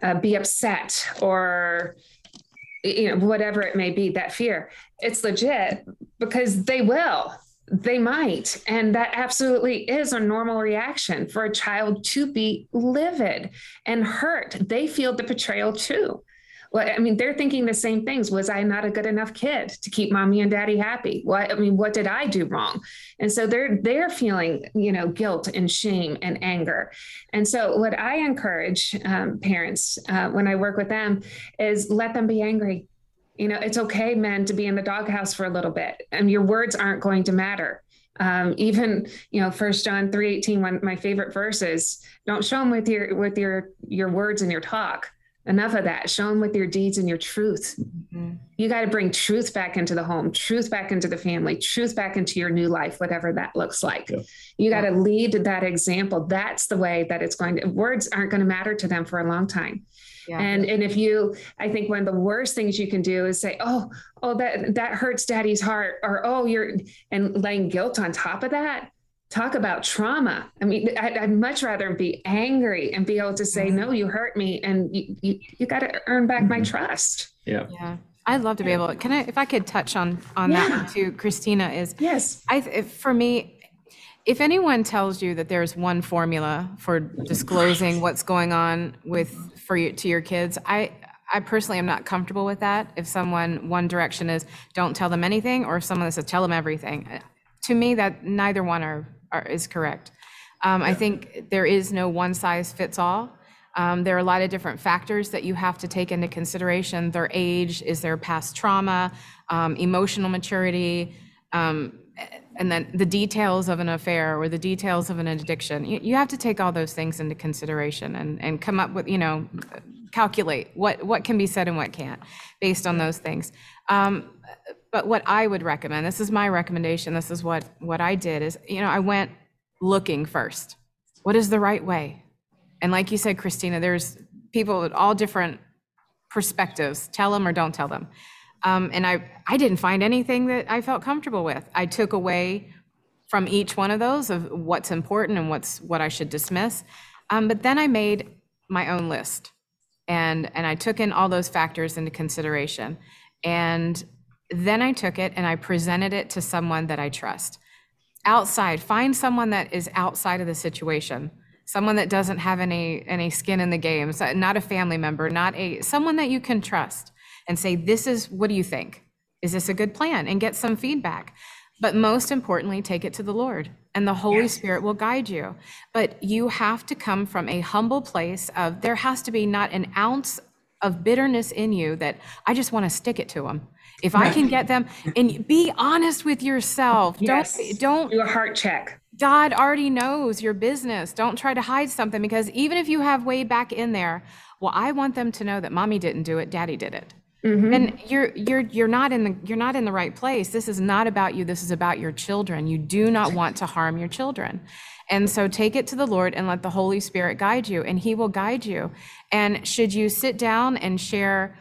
[0.02, 1.96] uh, be upset or
[2.82, 4.70] you know whatever it may be that fear
[5.00, 5.86] it's legit
[6.18, 7.34] because they will
[7.70, 13.50] they might and that absolutely is a normal reaction for a child to be livid
[13.86, 16.22] and hurt they feel the betrayal too
[16.74, 18.32] well, I mean, they're thinking the same things.
[18.32, 21.20] Was I not a good enough kid to keep mommy and daddy happy?
[21.22, 22.82] What I mean, what did I do wrong?
[23.20, 26.90] And so they're they're feeling, you know, guilt and shame and anger.
[27.32, 31.22] And so what I encourage um, parents uh, when I work with them
[31.60, 32.86] is let them be angry.
[33.36, 36.30] You know, it's okay, men, to be in the doghouse for a little bit, and
[36.30, 37.82] your words aren't going to matter.
[38.20, 42.70] Um, even you know first john 3 18 one my favorite verses don't show them
[42.70, 45.10] with your with your your words and your talk
[45.46, 48.34] enough of that show them with your deeds and your truth mm-hmm.
[48.56, 51.94] you got to bring truth back into the home truth back into the family truth
[51.94, 54.20] back into your new life whatever that looks like yeah.
[54.56, 54.96] you got to yeah.
[54.96, 58.74] lead that example that's the way that it's going to words aren't going to matter
[58.74, 59.84] to them for a long time
[60.28, 60.40] yeah.
[60.40, 63.40] And and if you, I think one of the worst things you can do is
[63.40, 63.90] say, oh,
[64.22, 66.72] oh, that that hurts daddy's heart, or oh, you're
[67.10, 68.90] and laying guilt on top of that
[69.30, 70.50] talk about trauma.
[70.62, 73.76] I mean, I'd, I'd, much rather be angry and be able to say, mm-hmm.
[73.76, 76.64] no, you hurt me and you, you, you got to earn back my mm-hmm.
[76.64, 77.30] trust.
[77.44, 77.66] Yeah.
[77.68, 77.96] Yeah.
[78.26, 78.94] I'd love to be able.
[78.94, 80.68] Can I, if I could touch on on yeah.
[80.68, 81.68] that one too, Christina?
[81.68, 82.42] Is yes.
[82.48, 83.53] I for me,
[84.26, 89.76] if anyone tells you that there's one formula for disclosing what's going on with for
[89.76, 90.92] you to your kids, I
[91.32, 92.92] I personally am not comfortable with that.
[92.96, 96.52] If someone one direction is don't tell them anything, or if someone says tell them
[96.52, 97.08] everything,
[97.64, 100.10] to me that neither one are are, is correct.
[100.62, 103.30] Um, I think there is no one size fits all.
[103.76, 107.10] Um, there are a lot of different factors that you have to take into consideration.
[107.10, 109.12] Their age, is there past trauma,
[109.50, 111.16] um, emotional maturity,
[111.52, 111.98] um,
[112.56, 115.84] and then the details of an affair or the details of an addiction.
[115.84, 119.08] You, you have to take all those things into consideration and, and come up with,
[119.08, 119.48] you know,
[120.12, 122.20] calculate what, what can be said and what can't
[122.60, 123.52] based on those things.
[123.88, 124.30] Um,
[124.92, 128.42] but what I would recommend, this is my recommendation, this is what, what I did
[128.42, 129.32] is, you know, I went
[129.80, 130.76] looking first.
[131.24, 132.22] What is the right way?
[132.80, 134.16] And like you said, Christina, there's
[134.52, 135.58] people with all different
[136.30, 137.08] perspectives.
[137.08, 138.08] Tell them or don't tell them.
[138.64, 141.64] Um, and I, I didn't find anything that I felt comfortable with.
[141.74, 142.72] I took away
[143.28, 146.82] from each one of those of what's important and what's what I should dismiss.
[147.30, 148.30] Um, but then I made
[148.68, 149.52] my own list,
[150.08, 152.96] and and I took in all those factors into consideration.
[153.42, 154.02] And
[154.50, 157.58] then I took it and I presented it to someone that I trust.
[158.24, 161.30] Outside, find someone that is outside of the situation,
[161.66, 165.28] someone that doesn't have any any skin in the game, so not a family member,
[165.28, 167.12] not a someone that you can trust
[167.48, 169.04] and say, "This is what do you think?
[169.42, 171.34] Is this a good plan?" and get some feedback.
[171.80, 174.54] But most importantly, take it to the Lord and the Holy yes.
[174.54, 175.56] Spirit will guide you.
[175.92, 179.72] But you have to come from a humble place of there has to be not
[179.72, 180.40] an ounce
[180.82, 183.68] of bitterness in you that I just want to stick it to them.
[184.02, 184.86] If I can get them
[185.16, 187.16] and be honest with yourself.
[187.20, 187.56] Yes.
[187.56, 189.00] Don't don't do a heart check.
[189.18, 191.12] God already knows your business.
[191.12, 194.24] Don't try to hide something because even if you have way back in there,
[194.60, 197.14] well, I want them to know that mommy didn't do it, daddy did it.
[197.44, 197.74] Mm-hmm.
[197.74, 200.48] And you're you're you're not in the you're not in the right place.
[200.48, 201.44] This is not about you.
[201.44, 202.66] This is about your children.
[202.66, 204.62] You do not want to harm your children.
[205.10, 207.98] And so take it to the Lord and let the Holy Spirit guide you and
[207.98, 208.90] he will guide you.
[209.30, 211.58] And should you sit down and share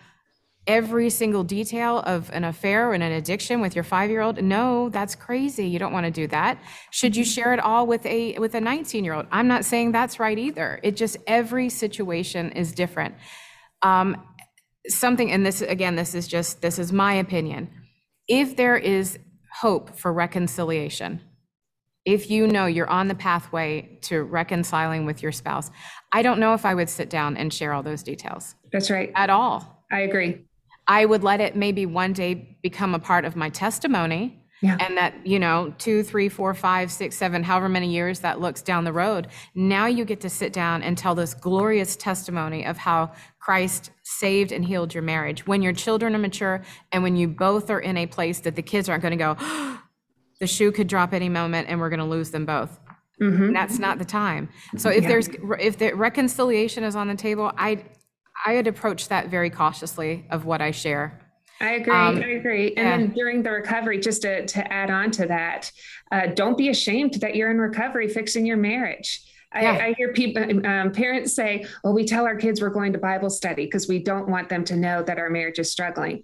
[0.66, 5.68] every single detail of an affair and an addiction with your 5-year-old no that's crazy
[5.68, 6.58] you don't want to do that
[6.90, 10.40] should you share it all with a with a 19-year-old i'm not saying that's right
[10.40, 13.14] either it just every situation is different
[13.82, 14.16] um,
[14.88, 17.70] something and this again this is just this is my opinion
[18.28, 19.18] if there is
[19.62, 21.22] hope for reconciliation
[22.06, 25.72] if you know you're on the pathway to reconciling with your spouse,
[26.12, 28.56] I don't know if I would sit down and share all those details.
[28.72, 29.12] That's right.
[29.16, 29.86] At all.
[29.92, 30.46] I agree.
[30.88, 34.43] I would let it maybe one day become a part of my testimony.
[34.64, 34.78] Yeah.
[34.80, 38.62] And that, you know, two, three, four, five, six, seven, however many years that looks
[38.62, 42.78] down the road, now you get to sit down and tell this glorious testimony of
[42.78, 45.46] how Christ saved and healed your marriage.
[45.46, 48.62] When your children are mature and when you both are in a place that the
[48.62, 49.82] kids aren't going to go, oh,
[50.40, 52.80] the shoe could drop any moment and we're going to lose them both.
[53.22, 53.52] Mm-hmm.
[53.52, 54.48] That's not the time.
[54.78, 55.10] So if yeah.
[55.10, 57.84] there's if the reconciliation is on the table, I
[58.46, 61.23] I would approach that very cautiously of what I share.
[61.62, 61.94] I agree.
[61.94, 62.68] Um, I agree.
[62.76, 62.98] And yeah.
[62.98, 65.72] then during the recovery, just to, to add on to that,
[66.12, 69.22] uh, don't be ashamed that you're in recovery fixing your marriage.
[69.56, 69.72] Yeah.
[69.72, 73.00] I, I, hear people, um, parents say, well, we tell our kids we're going to
[73.00, 76.24] Bible study because we don't want them to know that our marriage is struggling.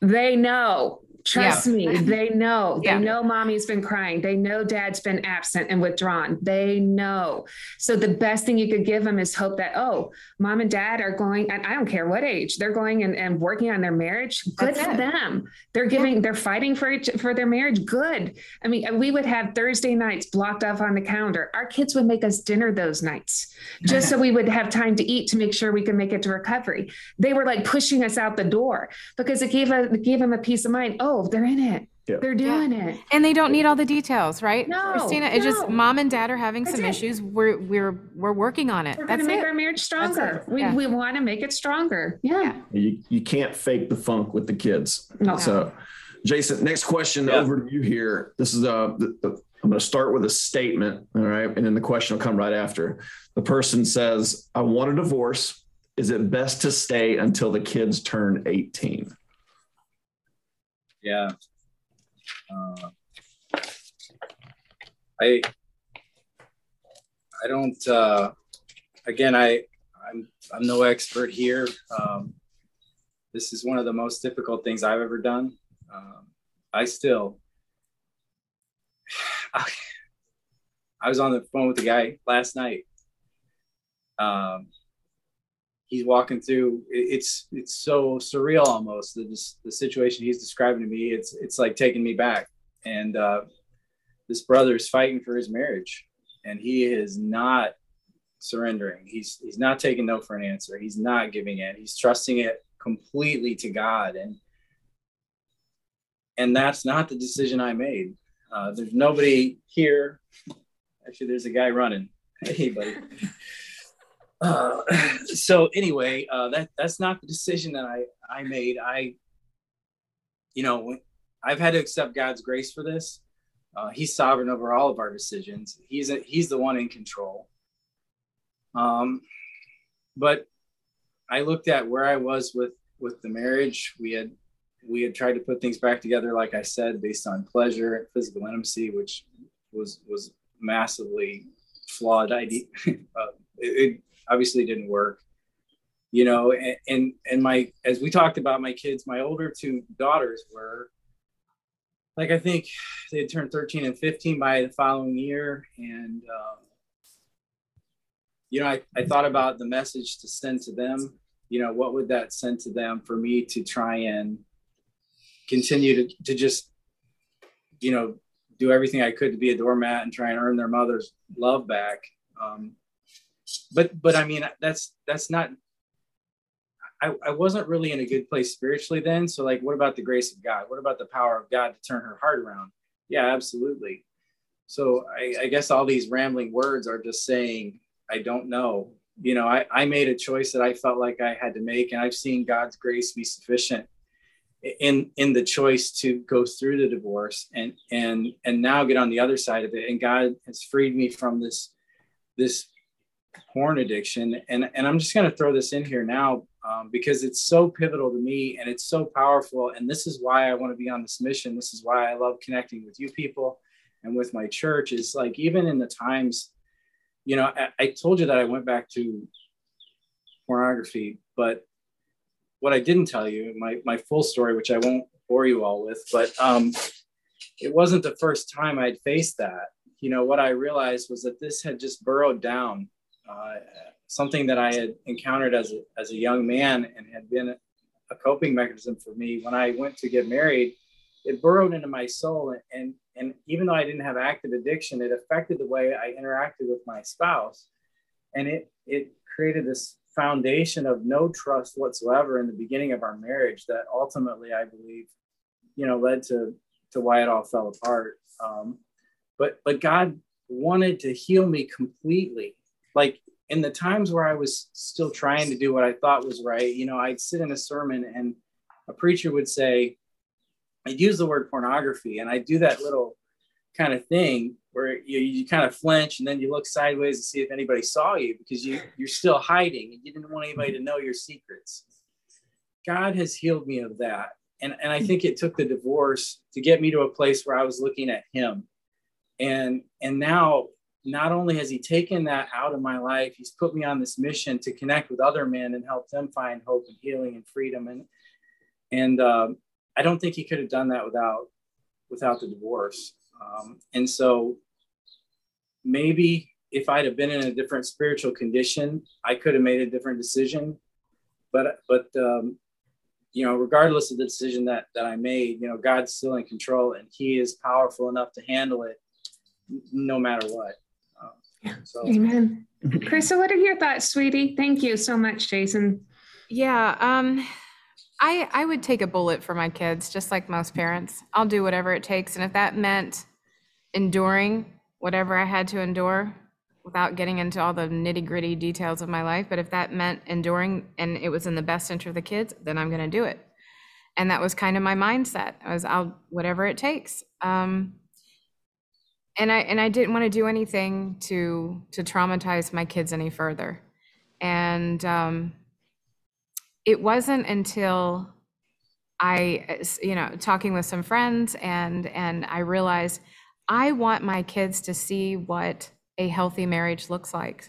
[0.00, 1.72] They know Trust yeah.
[1.72, 2.80] me, they know.
[2.82, 2.98] They yeah.
[2.98, 4.20] know mommy's been crying.
[4.20, 6.38] They know dad's been absent and withdrawn.
[6.42, 7.46] They know.
[7.78, 11.00] So the best thing you could give them is hope that, oh, mom and dad
[11.00, 13.92] are going, and I don't care what age, they're going and, and working on their
[13.92, 14.44] marriage.
[14.56, 14.96] Good That's for it.
[14.96, 15.44] them.
[15.72, 16.20] They're giving, yeah.
[16.20, 17.84] they're fighting for each, for their marriage.
[17.84, 18.36] Good.
[18.64, 21.50] I mean, we would have Thursday nights blocked off on the calendar.
[21.54, 25.04] Our kids would make us dinner those nights just so we would have time to
[25.04, 26.90] eat to make sure we could make it to recovery.
[27.18, 30.32] They were like pushing us out the door because it gave a, it gave them
[30.32, 30.96] a peace of mind.
[31.00, 31.88] Oh, oh, they're in it.
[32.08, 32.16] Yeah.
[32.20, 32.88] They're doing yeah.
[32.88, 33.00] it.
[33.12, 34.68] And they don't need all the details, right?
[34.68, 35.52] No, Christina, it's no.
[35.52, 36.88] just mom and dad are having That's some it.
[36.88, 37.22] issues.
[37.22, 38.98] We're we're we're working on it.
[38.98, 39.44] We're gonna make it.
[39.44, 40.44] our marriage stronger.
[40.48, 40.74] We yeah.
[40.74, 42.18] we want to make it stronger.
[42.22, 42.60] Yeah.
[42.72, 45.12] You you can't fake the funk with the kids.
[45.20, 45.36] No.
[45.36, 45.72] So
[46.26, 48.34] Jason, next question over to you here.
[48.36, 51.64] This is uh the, the, I'm going to start with a statement, all right, and
[51.64, 52.98] then the question will come right after.
[53.36, 55.62] The person says, "I want a divorce.
[55.96, 59.16] Is it best to stay until the kids turn 18?"
[61.02, 61.30] Yeah.
[62.50, 62.90] Uh,
[65.20, 65.42] I
[67.44, 67.88] I don't.
[67.88, 68.32] Uh,
[69.06, 69.64] again, I
[70.08, 71.68] I'm I'm no expert here.
[71.98, 72.34] Um,
[73.34, 75.56] this is one of the most difficult things I've ever done.
[75.92, 76.26] Um,
[76.72, 77.38] I still.
[79.54, 79.66] I,
[81.04, 82.86] I was on the phone with the guy last night.
[84.18, 84.68] Um,
[85.92, 89.26] he's walking through it's it's so surreal almost the,
[89.62, 91.10] the situation he's describing to me.
[91.10, 92.48] It's it's like taking me back.
[92.86, 93.42] And uh,
[94.26, 96.06] this is fighting for his marriage
[96.46, 97.72] and he is not
[98.38, 99.04] surrendering.
[99.06, 100.78] He's he's not taking no for an answer.
[100.78, 101.76] He's not giving in.
[101.76, 104.16] He's trusting it completely to god.
[104.16, 104.36] And
[106.38, 108.14] and that's not the decision i made.
[108.50, 110.20] Uh, there's nobody here.
[111.06, 112.08] Actually there's a guy running.
[112.44, 112.96] Hey buddy
[114.42, 114.82] uh,
[115.26, 118.76] so anyway, uh, that that's not the decision that I I made.
[118.78, 119.14] I,
[120.54, 120.98] you know,
[121.42, 123.20] I've had to accept God's grace for this.
[123.76, 125.80] Uh, he's sovereign over all of our decisions.
[125.88, 127.48] He's a, he's the one in control.
[128.74, 129.22] Um,
[130.16, 130.46] but
[131.30, 133.94] I looked at where I was with with the marriage.
[133.98, 134.32] We had
[134.86, 138.06] we had tried to put things back together, like I said, based on pleasure and
[138.12, 139.24] physical intimacy, which
[139.72, 141.46] was was massively
[141.88, 142.64] flawed idea.
[142.88, 144.00] uh, it,
[144.30, 145.18] obviously didn't work.
[146.10, 149.82] You know and, and and my as we talked about my kids my older two
[149.98, 150.90] daughters were
[152.18, 152.66] like i think
[153.12, 155.64] they had turned 13 and 15 by the following year.
[155.76, 156.58] And um,
[158.50, 161.18] you know I, I thought about the message to send to them.
[161.50, 164.38] You know what would that send to them for me to try and
[165.48, 166.70] continue to, to just
[167.80, 168.14] you know
[168.58, 171.66] do everything i could to be a doormat and try and earn their mother's love
[171.66, 172.02] back?
[172.42, 172.72] Um,
[173.72, 175.50] but but I mean that's that's not
[177.00, 179.26] I, I wasn't really in a good place spiritually then.
[179.26, 180.64] So like what about the grace of God?
[180.68, 182.70] What about the power of God to turn her heart around?
[183.08, 184.04] Yeah, absolutely.
[184.66, 187.80] So I, I guess all these rambling words are just saying,
[188.10, 188.92] I don't know.
[189.20, 191.92] You know, I, I made a choice that I felt like I had to make,
[191.92, 193.86] and I've seen God's grace be sufficient
[194.80, 199.10] in in the choice to go through the divorce and and and now get on
[199.10, 199.90] the other side of it.
[199.90, 201.70] And God has freed me from this
[202.38, 202.66] this
[203.52, 204.40] porn addiction.
[204.48, 207.68] And, and I'm just going to throw this in here now um, because it's so
[207.68, 209.72] pivotal to me and it's so powerful.
[209.76, 211.54] And this is why I want to be on this mission.
[211.54, 213.58] This is why I love connecting with you people
[214.04, 216.50] and with my church is like, even in the times,
[217.24, 219.26] you know, I, I told you that I went back to
[220.46, 221.64] pornography, but
[222.60, 225.84] what I didn't tell you, my, my full story, which I won't bore you all
[225.84, 226.72] with, but um,
[227.60, 229.68] it wasn't the first time I'd faced that.
[230.00, 232.88] You know, what I realized was that this had just burrowed down
[233.28, 233.54] uh,
[234.06, 237.54] something that I had encountered as a, as a young man and had been
[238.12, 240.74] a coping mechanism for me when I went to get married.
[241.24, 242.54] it burrowed into my soul.
[242.72, 246.68] And, and, even though I didn't have active addiction, it affected the way I interacted
[246.68, 247.66] with my spouse.
[248.34, 253.16] And it, it created this foundation of no trust whatsoever in the beginning of our
[253.16, 255.06] marriage that ultimately I believe,
[255.76, 256.54] you know, led to,
[256.92, 258.18] to why it all fell apart.
[258.40, 258.78] Um,
[259.38, 260.18] but, but God
[260.48, 262.56] wanted to heal me completely.
[262.94, 266.42] Like in the times where I was still trying to do what I thought was
[266.44, 268.34] right, you know, I'd sit in a sermon and
[268.88, 269.96] a preacher would say,
[270.86, 273.16] I'd use the word pornography and I'd do that little
[273.76, 277.22] kind of thing where you, you kind of flinch and then you look sideways to
[277.22, 280.72] see if anybody saw you because you, you're still hiding and you didn't want anybody
[280.72, 281.84] to know your secrets.
[282.86, 284.30] God has healed me of that.
[284.60, 287.58] And, and I think it took the divorce to get me to a place where
[287.58, 288.64] I was looking at him.
[289.38, 290.68] And, and now
[291.04, 294.18] not only has he taken that out of my life, he's put me on this
[294.18, 297.88] mission to connect with other men and help them find hope and healing and freedom.
[297.88, 298.04] And,
[298.92, 299.56] and um,
[299.96, 301.48] I don't think he could have done that without,
[302.08, 303.14] without the divorce.
[303.40, 304.56] Um, and so
[305.84, 309.90] maybe if I'd have been in a different spiritual condition, I could have made a
[309.90, 310.78] different decision.
[311.52, 312.58] But, but, um,
[313.32, 316.44] you know, regardless of the decision that, that I made, you know, God's still in
[316.44, 319.00] control and he is powerful enough to handle it
[319.90, 320.76] no matter what.
[321.62, 321.76] Yeah.
[321.84, 322.06] So.
[322.06, 322.66] Amen.
[322.84, 324.56] Carissa, what are your thoughts, sweetie?
[324.56, 326.04] Thank you so much, Jason.
[326.50, 326.96] Yeah.
[327.00, 327.46] Um,
[328.20, 331.22] I, I would take a bullet for my kids, just like most parents.
[331.32, 332.36] I'll do whatever it takes.
[332.36, 333.26] And if that meant
[333.94, 334.66] enduring
[334.98, 336.34] whatever I had to endure
[336.84, 340.20] without getting into all the nitty gritty details of my life, but if that meant
[340.26, 343.16] enduring and it was in the best interest of the kids, then I'm going to
[343.16, 343.38] do it.
[344.16, 345.54] And that was kind of my mindset.
[345.64, 347.22] I was, I'll whatever it takes.
[347.40, 347.94] Um,
[349.38, 353.30] and I and I didn't want to do anything to to traumatize my kids any
[353.30, 353.80] further.
[354.40, 355.52] And um,
[356.84, 358.28] it wasn't until
[359.20, 363.20] I, you know, talking with some friends and and I realized
[363.68, 367.68] I want my kids to see what a healthy marriage looks like.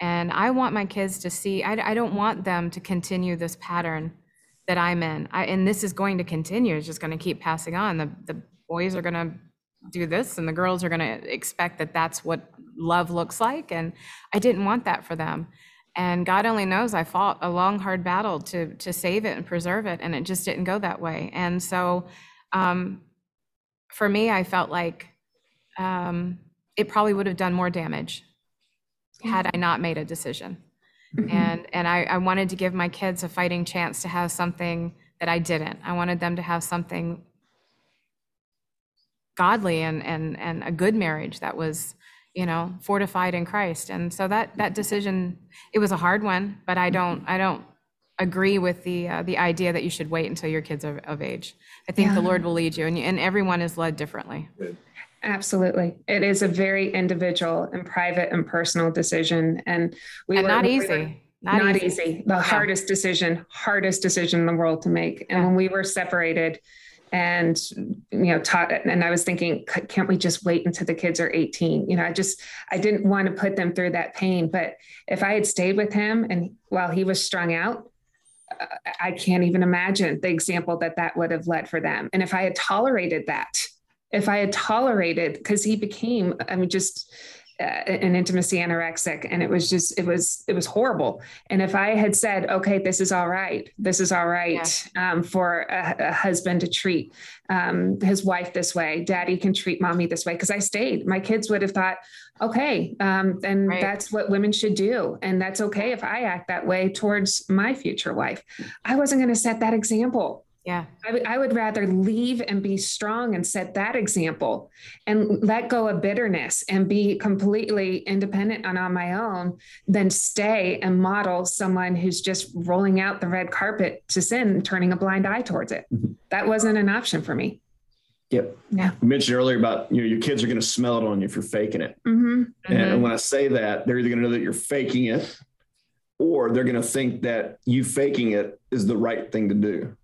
[0.00, 3.56] And I want my kids to see, I, I don't want them to continue this
[3.60, 4.12] pattern
[4.66, 5.28] that I'm in.
[5.30, 6.74] I, and this is going to continue.
[6.76, 7.98] It's just going to keep passing on.
[7.98, 9.32] The, the boys are going to
[9.90, 13.70] do this and the girls are going to expect that that's what love looks like
[13.70, 13.92] and
[14.32, 15.46] i didn't want that for them.
[15.96, 19.46] And god only knows i fought a long hard battle to to save it and
[19.46, 21.30] preserve it and it just didn't go that way.
[21.32, 22.06] And so
[22.52, 23.02] um,
[23.92, 25.08] for me i felt like
[25.78, 26.38] um,
[26.76, 28.24] it probably would have done more damage
[29.22, 30.58] had i not made a decision.
[31.16, 31.30] Mm-hmm.
[31.30, 34.94] and and I, I wanted to give my kids a fighting chance to have something
[35.20, 35.78] that i didn't.
[35.84, 37.22] I wanted them to have something
[39.36, 41.94] godly and and and a good marriage that was
[42.34, 45.38] you know fortified in christ and so that that decision
[45.72, 47.64] it was a hard one but i don't i don't
[48.18, 51.20] agree with the uh, the idea that you should wait until your kids are of
[51.22, 51.56] age
[51.88, 52.14] i think yeah.
[52.14, 54.48] the lord will lead you and, and everyone is led differently
[55.22, 59.94] absolutely it is a very individual and private and personal decision and
[60.28, 61.86] we and were not easy not, not easy.
[61.86, 62.22] easy.
[62.26, 62.42] the yeah.
[62.42, 65.46] hardest decision hardest decision in the world to make and yeah.
[65.46, 66.60] when we were separated
[67.14, 67.70] and
[68.10, 71.30] you know taught and i was thinking can't we just wait until the kids are
[71.32, 72.42] 18 you know i just
[72.72, 74.74] i didn't want to put them through that pain but
[75.06, 77.88] if i had stayed with him and while he was strung out
[78.60, 78.66] uh,
[79.00, 82.10] i can't even imagine the example that that would have led for them.
[82.12, 83.62] And if i had tolerated that
[84.10, 87.14] if i had tolerated because he became i mean just
[87.60, 91.74] uh, an intimacy anorexic and it was just it was it was horrible and if
[91.74, 95.12] i had said okay this is all right this is all right yeah.
[95.12, 97.12] um, for a, a, husband to treat
[97.50, 101.20] um, his wife this way daddy can treat mommy this way because i stayed my
[101.20, 101.98] kids would have thought
[102.40, 103.80] okay um, then right.
[103.80, 107.72] that's what women should do and that's okay if i act that way towards my
[107.72, 108.42] future wife
[108.84, 110.86] i wasn't going to set that example yeah.
[111.04, 114.70] I, w- I would rather leave and be strong and set that example
[115.06, 120.78] and let go of bitterness and be completely independent and on my own than stay
[120.80, 124.96] and model someone who's just rolling out the red carpet to sin and turning a
[124.96, 125.84] blind eye towards it.
[125.92, 126.12] Mm-hmm.
[126.30, 127.60] That wasn't an option for me.
[128.30, 128.56] Yep.
[128.70, 128.92] Yeah.
[129.02, 131.26] You mentioned earlier about you know your kids are going to smell it on you
[131.26, 132.00] if you're faking it.
[132.06, 132.44] Mm-hmm.
[132.64, 133.02] And mm-hmm.
[133.02, 135.38] when I say that, they're either going to know that you're faking it,
[136.18, 139.94] or they're going to think that you faking it is the right thing to do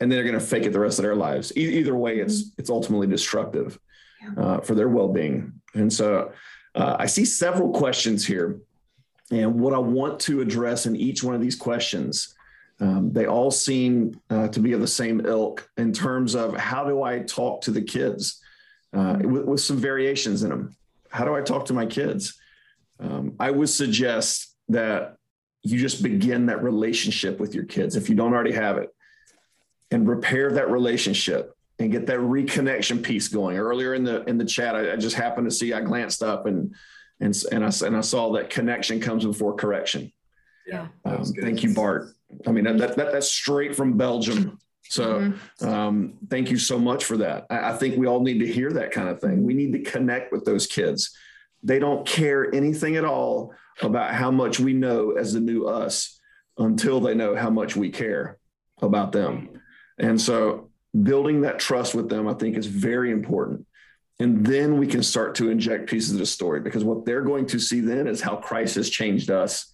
[0.00, 1.52] and they're going to fake it the rest of their lives.
[1.56, 2.60] E- either way, it's mm-hmm.
[2.60, 3.78] it's ultimately destructive
[4.36, 5.52] uh, for their well being.
[5.74, 6.32] And so,
[6.74, 8.60] uh, I see several questions here,
[9.30, 12.34] and what I want to address in each one of these questions,
[12.80, 16.84] um, they all seem uh, to be of the same ilk in terms of how
[16.84, 18.40] do I talk to the kids,
[18.92, 19.32] uh, mm-hmm.
[19.32, 20.76] with, with, some variations in them.
[21.10, 22.38] How do I talk to my kids?
[23.00, 25.16] Um, I would suggest that
[25.62, 28.90] you just begin that relationship with your kids if you don't already have it
[29.90, 33.56] and repair that relationship and get that reconnection piece going.
[33.56, 36.46] Earlier in the in the chat, I, I just happened to see I glanced up
[36.46, 36.74] and
[37.20, 40.12] and and I and I saw that connection comes before correction.
[40.66, 40.88] Yeah.
[41.04, 42.12] Um, thank you, Bart.
[42.46, 44.58] I mean that, that that's straight from Belgium.
[44.90, 45.68] So Mm-hmm.
[45.68, 47.46] um, thank you so much for that.
[47.50, 49.42] I, I think we all need to hear that kind of thing.
[49.44, 51.14] We need to connect with those kids.
[51.62, 56.18] They don't care anything at all about how much we know as the new us
[56.56, 58.38] until they know how much we care
[58.80, 59.57] about them.
[59.98, 60.70] And so
[61.02, 63.66] building that trust with them, I think, is very important.
[64.20, 67.46] And then we can start to inject pieces of the story because what they're going
[67.46, 69.72] to see then is how Christ has changed us.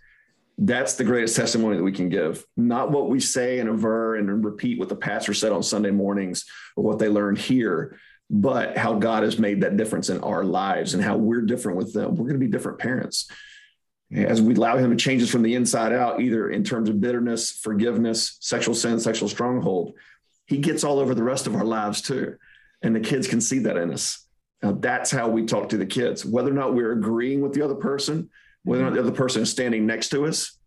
[0.59, 4.45] That's the greatest testimony that we can give, not what we say and aver and
[4.45, 6.45] repeat what the pastor said on Sunday mornings
[6.77, 7.99] or what they learned here,
[8.31, 11.93] but how God has made that difference in our lives and how we're different with
[11.93, 12.11] them.
[12.11, 13.29] We're going to be different parents
[14.14, 17.01] as we allow him to change us from the inside out, either in terms of
[17.01, 19.95] bitterness, forgiveness, sexual sin, sexual stronghold,
[20.47, 22.36] he gets all over the rest of our lives too.
[22.82, 24.26] And the kids can see that in us.
[24.62, 27.62] Now, that's how we talk to the kids, whether or not we're agreeing with the
[27.62, 28.30] other person,
[28.62, 30.59] whether or not the other person is standing next to us.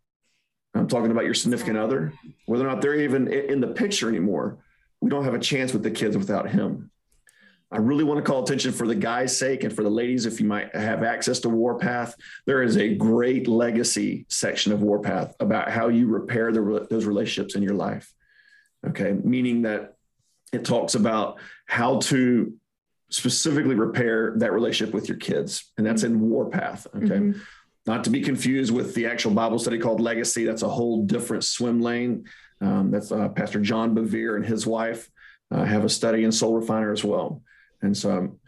[0.75, 2.13] I'm talking about your significant other,
[2.45, 4.59] whether or not they're even in the picture anymore.
[5.01, 6.91] We don't have a chance with the kids without him.
[7.69, 10.39] I really want to call attention for the guys' sake and for the ladies, if
[10.39, 12.15] you might have access to Warpath.
[12.45, 17.55] There is a great legacy section of Warpath about how you repair the, those relationships
[17.55, 18.13] in your life.
[18.85, 19.13] Okay.
[19.23, 19.95] Meaning that
[20.53, 22.53] it talks about how to
[23.09, 25.71] specifically repair that relationship with your kids.
[25.77, 26.87] And that's in Warpath.
[26.95, 27.05] Okay.
[27.05, 27.39] Mhm.
[27.85, 30.43] Not to be confused with the actual Bible study called Legacy.
[30.43, 32.25] That's a whole different swim lane.
[32.59, 35.09] Um, that's uh, Pastor John Bevere and his wife
[35.51, 37.41] uh, have a study in Soul Refiner as well.
[37.81, 38.39] And so um,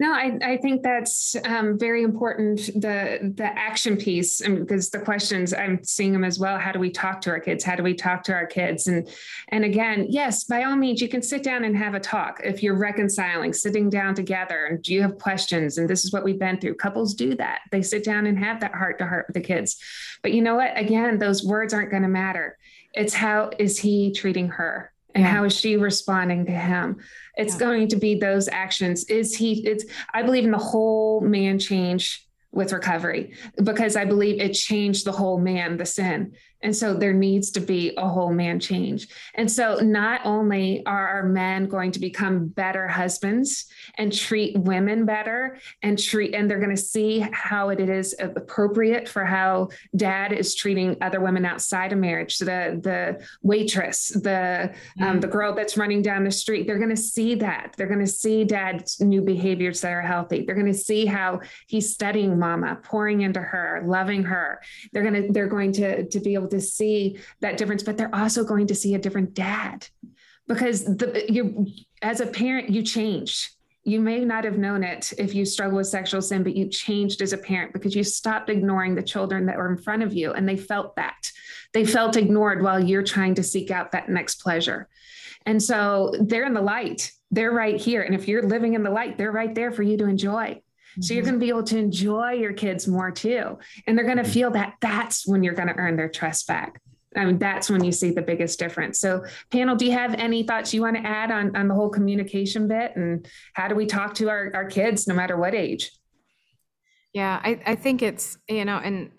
[0.00, 2.58] No, I, I think that's um, very important.
[2.80, 6.56] The the action piece, because the questions I'm seeing them as well.
[6.56, 7.64] How do we talk to our kids?
[7.64, 8.86] How do we talk to our kids?
[8.86, 9.08] And
[9.48, 12.62] and again, yes, by all means, you can sit down and have a talk if
[12.62, 15.78] you're reconciling, sitting down together, and do you have questions?
[15.78, 16.76] And this is what we've been through.
[16.76, 17.62] Couples do that.
[17.72, 19.78] They sit down and have that heart to heart with the kids.
[20.22, 20.78] But you know what?
[20.78, 22.56] Again, those words aren't going to matter.
[22.94, 24.92] It's how is he treating her?
[25.14, 25.30] And Yeah.
[25.30, 26.98] how is she responding to him?
[27.38, 27.60] It's Yeah.
[27.60, 29.04] going to be those actions.
[29.04, 33.32] Is he, it's, I believe in the whole man change with recovery
[33.62, 36.32] because I believe it changed the whole man, the sin.
[36.62, 39.08] And so there needs to be a whole man change.
[39.34, 45.04] And so not only are our men going to become better husbands and treat women
[45.04, 50.32] better and treat, and they're going to see how it is appropriate for how dad
[50.32, 52.36] is treating other women outside of marriage.
[52.36, 56.90] So the, the waitress, the, um, the girl that's running down the street, they're going
[56.90, 57.74] to see that.
[57.76, 60.44] They're going to see dad's new behaviors that are healthy.
[60.44, 64.60] They're going to see how he's studying mama, pouring into her, loving her.
[64.92, 68.14] They're going to, they're going to, to be able to see that difference, but they're
[68.14, 69.86] also going to see a different dad
[70.46, 71.66] because the, you,
[72.02, 73.50] as a parent, you change.
[73.84, 77.22] You may not have known it if you struggle with sexual sin, but you changed
[77.22, 80.32] as a parent because you stopped ignoring the children that were in front of you
[80.32, 81.30] and they felt that.
[81.72, 84.88] They felt ignored while you're trying to seek out that next pleasure.
[85.46, 87.12] And so they're in the light.
[87.30, 88.02] They're right here.
[88.02, 90.60] And if you're living in the light, they're right there for you to enjoy.
[91.00, 91.30] So you're mm-hmm.
[91.30, 93.58] going to be able to enjoy your kids more too.
[93.86, 94.32] And they're going to mm-hmm.
[94.32, 96.80] feel that that's when you're going to earn their trust back.
[97.16, 99.00] I mean, that's when you see the biggest difference.
[99.00, 101.88] So, panel, do you have any thoughts you want to add on, on the whole
[101.88, 105.90] communication bit and how do we talk to our, our kids no matter what age?
[107.14, 109.10] Yeah, I, I think it's, you know, and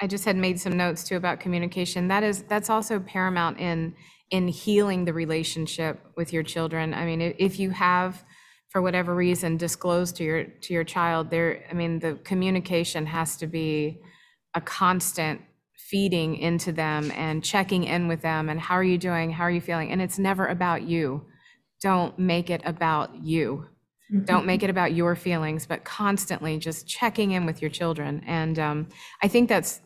[0.00, 2.08] I just had made some notes too about communication.
[2.08, 3.94] That is, that's also paramount in,
[4.30, 6.94] in healing the relationship with your children.
[6.94, 8.24] I mean, if, if you have,
[8.70, 13.36] for whatever reason, disclose to your, to your child, there, I mean, the communication has
[13.36, 14.00] to be
[14.54, 15.40] a constant
[15.76, 19.30] feeding into them and checking in with them and how are you doing?
[19.30, 19.90] How are you feeling?
[19.90, 21.26] And it's never about you.
[21.82, 23.66] Don't make it about you
[24.24, 28.58] don't make it about your feelings but constantly just checking in with your children and
[28.58, 28.88] um,
[29.22, 29.80] i think that's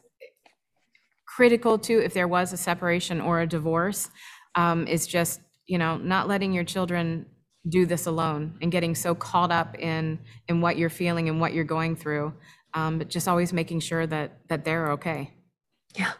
[1.26, 4.10] critical too if there was a separation or a divorce
[4.54, 7.26] um, is just you know not letting your children
[7.68, 11.52] do this alone and getting so caught up in in what you're feeling and what
[11.54, 12.32] you're going through
[12.74, 15.32] um, but just always making sure that that they're okay
[15.96, 16.14] Yeah.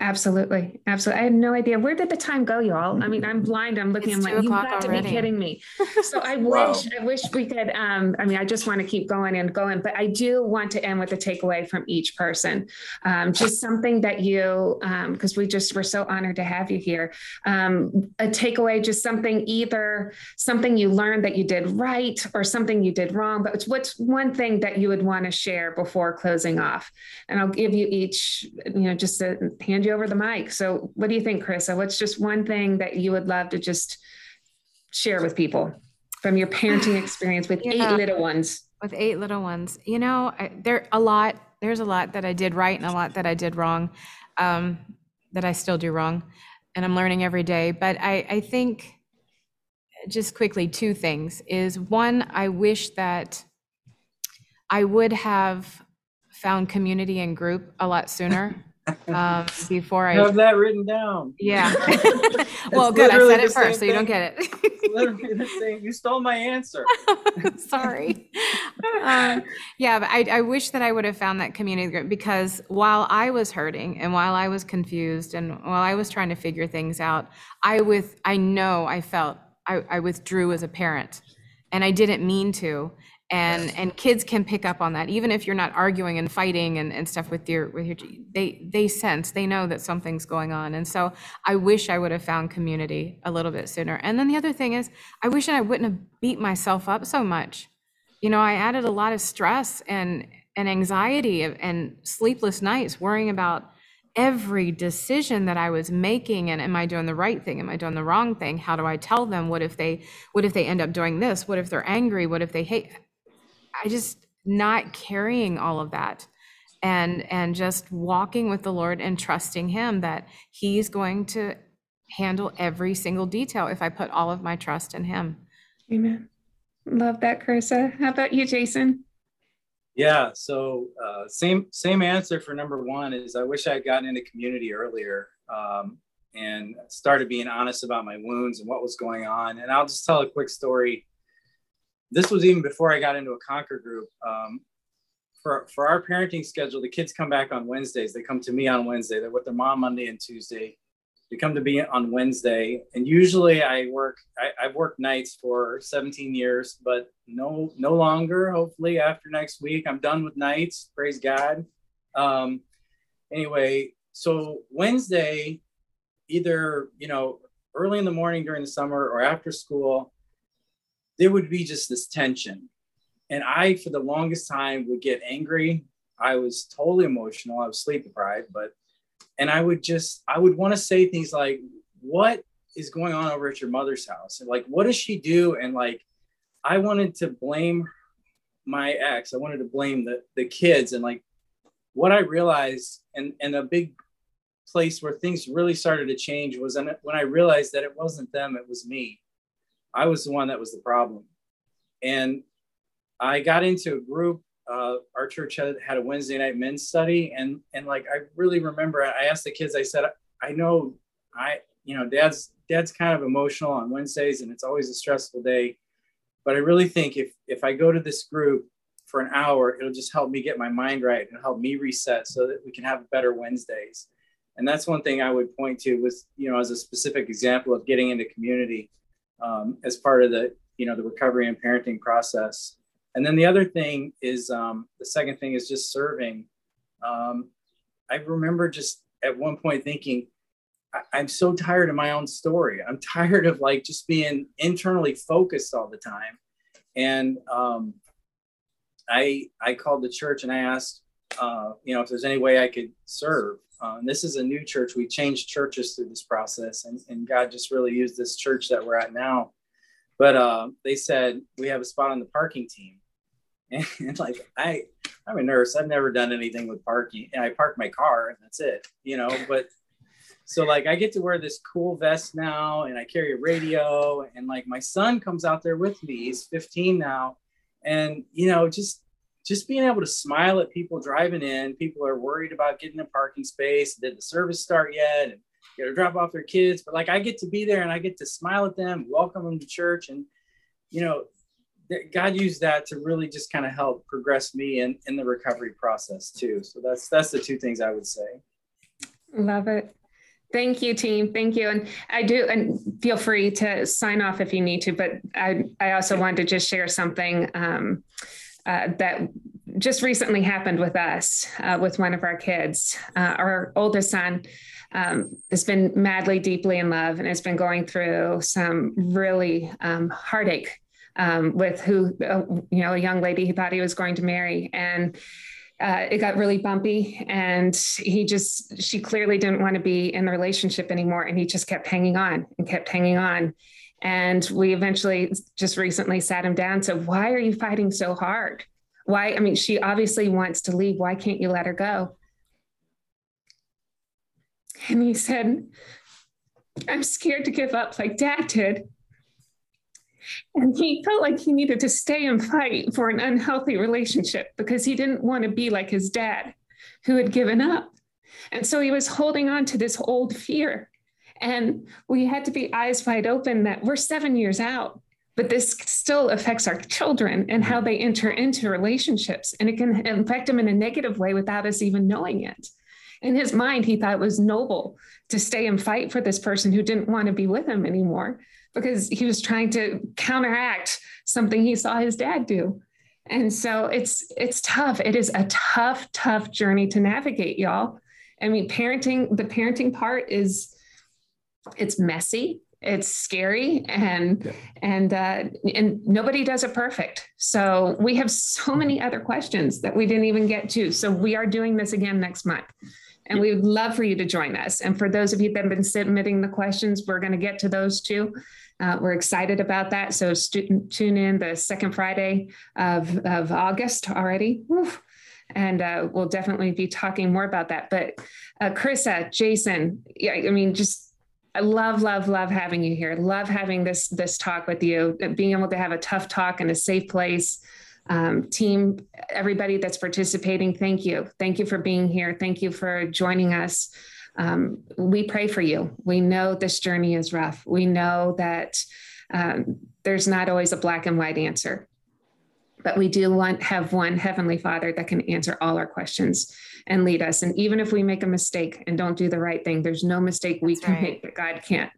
[0.00, 0.80] Absolutely.
[0.86, 1.20] Absolutely.
[1.20, 1.78] I had no idea.
[1.78, 3.02] Where did the time go, y'all?
[3.02, 3.78] I mean, I'm blind.
[3.78, 5.60] I'm looking, It's I'm like, you got to be kidding me.
[6.02, 6.68] So I Wow.
[6.68, 9.52] wish, I wish we could, um, I mean, I just want to keep going and
[9.52, 12.68] going, but I do want to end with a takeaway from each person.
[13.04, 16.78] Um, just something that you, um, because we just, we're so honored to have you
[16.78, 17.12] here.
[17.44, 22.82] Um, a takeaway, just something, either something you learned that you did right or something
[22.84, 26.58] you did wrong, but what's one thing that you would want to share before closing
[26.60, 26.90] off?
[27.28, 30.50] And I'll give you each, you know, just to hand you over the mic.
[30.52, 31.76] So what do you think, Carissa?
[31.76, 33.98] What's just one thing that you would love to just
[34.90, 35.74] share with people
[36.22, 37.92] from your parenting experience with yeah.
[37.92, 38.62] eight little ones?
[38.80, 41.36] With eight little ones, you know, I, there a lot.
[41.60, 43.90] There's a lot that I did right and a lot that I did wrong,
[44.36, 44.78] um,
[45.32, 46.22] that I still do wrong,
[46.76, 47.72] and I'm learning every day.
[47.72, 48.98] But I, I think
[50.06, 53.44] just quickly two things is one i wish that
[54.70, 55.84] i would have
[56.30, 58.64] found community and group a lot sooner
[59.08, 61.34] um, before I have that written down.
[61.38, 61.72] Yeah.
[62.72, 63.10] well, good.
[63.10, 64.92] I said it first, so you don't get it.
[64.94, 65.82] literally the same.
[65.82, 66.84] You stole my answer.
[67.56, 68.30] Sorry.
[69.02, 69.42] Um,
[69.78, 73.06] yeah, but I, I wish that I would have found that community group because while
[73.10, 76.66] I was hurting and while I was confused and while I was trying to figure
[76.66, 77.28] things out,
[77.62, 81.20] I with I know I felt I, I withdrew as a parent,
[81.72, 82.92] and I didn't mean to
[83.30, 86.78] and and kids can pick up on that even if you're not arguing and fighting
[86.78, 87.96] and, and stuff with your with your
[88.34, 91.12] they they sense they know that something's going on and so
[91.44, 94.52] i wish i would have found community a little bit sooner and then the other
[94.52, 94.90] thing is
[95.22, 97.68] i wish i wouldn't have beat myself up so much
[98.22, 100.26] you know i added a lot of stress and
[100.56, 103.72] and anxiety and sleepless nights worrying about
[104.16, 107.60] every decision that I was making and am I doing the right thing?
[107.60, 108.58] Am I doing the wrong thing?
[108.58, 109.48] How do I tell them?
[109.48, 110.02] What if they
[110.32, 111.46] what if they end up doing this?
[111.46, 112.26] What if they're angry?
[112.26, 112.90] What if they hate
[113.84, 116.26] I just not carrying all of that
[116.82, 121.54] and and just walking with the Lord and trusting him that he's going to
[122.10, 125.36] handle every single detail if I put all of my trust in him.
[125.92, 126.28] Amen.
[126.86, 127.98] Love that, Carissa.
[127.98, 129.04] How about you, Jason?
[129.94, 134.08] Yeah, so uh, same same answer for number one is I wish I had gotten
[134.08, 135.98] into community earlier um,
[136.36, 139.58] and started being honest about my wounds and what was going on.
[139.58, 141.04] And I'll just tell a quick story
[142.10, 144.08] this was even before I got into a Conquer group.
[144.26, 144.60] Um,
[145.42, 148.12] for, for our parenting schedule, the kids come back on Wednesdays.
[148.12, 149.20] They come to me on Wednesday.
[149.20, 150.76] They're with their mom Monday and Tuesday.
[151.30, 154.16] They come to me on Wednesday, and usually I work.
[154.38, 158.50] I, have worked nights for 17 years, but no, no longer.
[158.50, 160.90] Hopefully, after next week, I'm done with nights.
[160.96, 161.66] Praise God.
[162.14, 162.62] Um,
[163.30, 165.60] anyway, so Wednesday,
[166.28, 167.40] either you know,
[167.74, 170.14] early in the morning during the summer or after school,
[171.18, 172.68] there would be just this tension.
[173.30, 175.84] And I, for the longest time, would get angry.
[176.18, 177.60] I was totally emotional.
[177.60, 178.72] I was sleep deprived, but,
[179.38, 181.60] and I would just, I would want to say things like,
[182.00, 182.42] what
[182.76, 184.40] is going on over at your mother's house?
[184.40, 185.56] And like, what does she do?
[185.56, 186.04] And like,
[186.64, 187.86] I wanted to blame
[188.66, 189.34] my ex.
[189.34, 190.92] I wanted to blame the, the kids.
[190.92, 191.22] And like,
[191.94, 193.94] what I realized, and, and a big
[194.70, 198.56] place where things really started to change was when I realized that it wasn't them,
[198.56, 199.20] it was me
[199.98, 201.24] I was the one that was the problem.
[202.04, 202.44] And
[203.18, 204.42] I got into a group.
[204.72, 208.60] Uh, our church had, had a Wednesday night men's study, and and like I really
[208.60, 209.74] remember, I asked the kids.
[209.74, 210.04] I said,
[210.40, 210.94] I know,
[211.34, 215.42] I you know, dad's dad's kind of emotional on Wednesdays, and it's always a stressful
[215.42, 215.78] day.
[216.44, 218.66] But I really think if if I go to this group
[219.06, 222.28] for an hour, it'll just help me get my mind right and help me reset
[222.28, 224.06] so that we can have better Wednesdays.
[224.58, 227.74] And that's one thing I would point to was, you know, as a specific example
[227.74, 228.90] of getting into community
[229.42, 232.76] um, as part of the you know the recovery and parenting process.
[233.14, 236.44] And then the other thing is um, the second thing is just serving.
[237.04, 237.48] Um,
[238.10, 240.28] I remember just at one point thinking,
[240.94, 242.80] I- am so tired of my own story.
[242.86, 246.38] I'm tired of like just being internally focused all the time.
[246.96, 247.94] And um,
[249.08, 251.02] I I called the church and I asked,
[251.40, 253.58] uh, you know, if there's any way I could serve.
[253.80, 254.96] Uh, this is a new church.
[254.96, 258.84] We changed churches through this process, and, and God just really used this church that
[258.84, 259.52] we're at now.
[260.18, 262.96] But uh, they said we have a spot on the parking team,
[263.70, 264.84] and, and, like I,
[265.26, 265.76] I'm a nurse.
[265.76, 269.16] I've never done anything with parking, and I park my car, and that's it, you
[269.16, 269.30] know.
[269.48, 269.68] But
[270.44, 274.28] so like I get to wear this cool vest now, and I carry a radio,
[274.34, 276.24] and like my son comes out there with me.
[276.24, 277.36] He's 15 now,
[277.84, 279.02] and you know, just
[279.46, 281.74] just being able to smile at people driving in.
[281.76, 283.94] People are worried about getting a parking space.
[283.94, 285.30] Did the service start yet?
[285.30, 285.40] And
[285.78, 286.82] you know, drop off their kids.
[286.82, 289.44] But like I get to be there and I get to smile at them, welcome
[289.44, 290.08] them to church.
[290.08, 290.24] And,
[290.90, 291.24] you know,
[292.12, 295.70] God used that to really just kind of help progress me in, in the recovery
[295.70, 296.62] process too.
[296.62, 298.26] So that's that's the two things I would say.
[299.34, 299.94] Love it.
[300.52, 301.32] Thank you, team.
[301.32, 301.68] Thank you.
[301.68, 305.64] And I do, and feel free to sign off if you need to, but I,
[305.78, 307.50] I also wanted to just share something.
[307.54, 308.02] Um,
[308.68, 309.30] uh, that
[309.78, 312.98] just recently happened with us uh, with one of our kids.
[313.16, 314.42] Uh, our oldest son
[314.92, 320.10] um, has been madly, deeply in love and has been going through some really um,
[320.10, 320.78] heartache
[321.16, 324.22] um, with who, uh, you know, a young lady he thought he was going to
[324.22, 324.70] marry.
[324.72, 325.16] And
[325.80, 330.24] uh, it got really bumpy and he just she clearly didn't want to be in
[330.24, 333.54] the relationship anymore and he just kept hanging on and kept hanging on
[334.02, 338.14] And we eventually just recently sat him down and said, Why are you fighting so
[338.14, 338.64] hard?
[339.06, 339.34] Why?
[339.34, 340.96] I mean, she obviously wants to leave.
[340.96, 342.16] Why can't you let her go?
[344.88, 345.66] And he said,
[346.88, 348.88] I'm scared to give up like dad did.
[350.54, 354.84] And he felt like he needed to stay and fight for an unhealthy relationship because
[354.84, 356.54] he didn't want to be like his dad
[357.04, 357.90] who had given up.
[358.52, 360.87] And so he was holding on to this old fear.
[361.40, 365.00] And we had to be eyes wide open that we're seven years out,
[365.36, 367.86] but this still affects our children and how mm-hmm.
[367.86, 369.54] they enter into relationships.
[369.60, 372.68] And it can affect them in a negative way without us even knowing it.
[373.20, 374.96] In his mind, he thought it was noble
[375.28, 378.40] to stay and fight for this person who didn't want to be with him anymore
[378.74, 382.80] because he was trying to counteract something he saw his dad do.
[383.26, 385.00] And so it's it's tough.
[385.00, 388.00] It is a tough, tough journey to navigate, y'all.
[388.40, 390.74] I mean, parenting, the parenting part is
[391.76, 394.52] it's messy, it's scary, and yeah.
[394.82, 395.44] and uh,
[395.74, 397.28] and nobody does it perfect.
[397.36, 400.92] So we have so many other questions that we didn't even get to.
[400.92, 402.66] So we are doing this again next month.
[403.30, 404.80] And we would love for you to join us.
[404.80, 407.58] And for those of you that have been submitting the questions, we're going to get
[407.58, 408.34] to those too.
[408.80, 410.14] Uh, we're excited about that.
[410.14, 414.62] So stu- tune in the second Friday of, of August already.
[415.54, 417.90] And uh, we'll definitely be talking more about that.
[417.90, 418.14] But
[418.60, 421.07] uh, Carissa, Jason, yeah, I mean, just
[421.58, 423.16] I love, love, love having you here.
[423.16, 425.18] Love having this this talk with you.
[425.34, 427.58] Being able to have a tough talk in a safe place
[428.08, 431.28] um, team, everybody that's participating, thank you.
[431.40, 432.36] Thank you for being here.
[432.38, 433.90] Thank you for joining us.
[434.36, 435.96] Um, we pray for you.
[436.04, 437.64] We know this journey is rough.
[437.66, 438.80] We know that
[439.34, 441.87] um, there's not always a black and white answer,
[442.82, 446.54] but we do want have one heavenly Father that can answer all our questions
[446.86, 447.42] and lead us.
[447.42, 450.20] And even if we make a mistake and don't do the right thing, there's no
[450.20, 451.02] mistake we can right.
[451.02, 451.90] make that God can't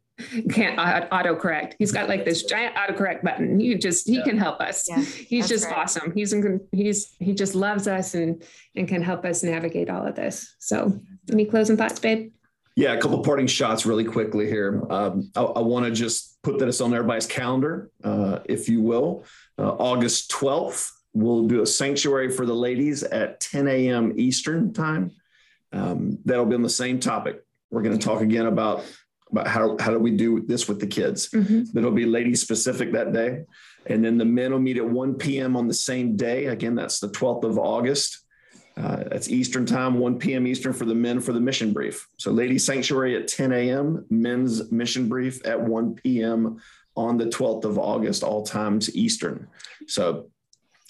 [0.51, 1.75] can't autocorrect.
[1.79, 3.61] He's got like this giant autocorrect button.
[3.61, 4.25] You just he yeah.
[4.25, 4.87] can help us.
[4.89, 5.79] Yeah, he's just right.
[5.79, 6.13] awesome.
[6.15, 8.43] He's in, he's he just loves us and
[8.77, 10.55] and can help us navigate all of this.
[10.59, 11.01] So,
[11.31, 12.33] any closing thoughts, babe?
[12.81, 14.83] Yeah, a couple parting shots really quickly here.
[14.89, 19.27] Um, I, I want to just put this on everybody's calendar, uh, if you will.
[19.59, 24.15] Uh, August 12th, we'll do a sanctuary for the ladies at 10 a.m.
[24.17, 25.11] Eastern time.
[25.75, 27.45] Um, that'll be on the same topic.
[27.71, 28.83] We're going to talk again about
[29.31, 31.29] about how, how do we do this with the kids.
[31.29, 31.77] Mm-hmm.
[31.77, 33.45] It'll be ladies specific that day.
[33.87, 35.55] And then the men will meet at 1 p.m.
[35.55, 36.47] on the same day.
[36.47, 38.25] Again, that's the 12th of August.
[38.77, 40.47] Uh, that's Eastern time, 1 p.m.
[40.47, 42.09] Eastern for the men for the mission brief.
[42.17, 46.61] So, ladies sanctuary at 10 a.m., men's mission brief at 1 p.m.
[46.97, 49.49] on the 12th of August, all times Eastern.
[49.87, 50.31] So,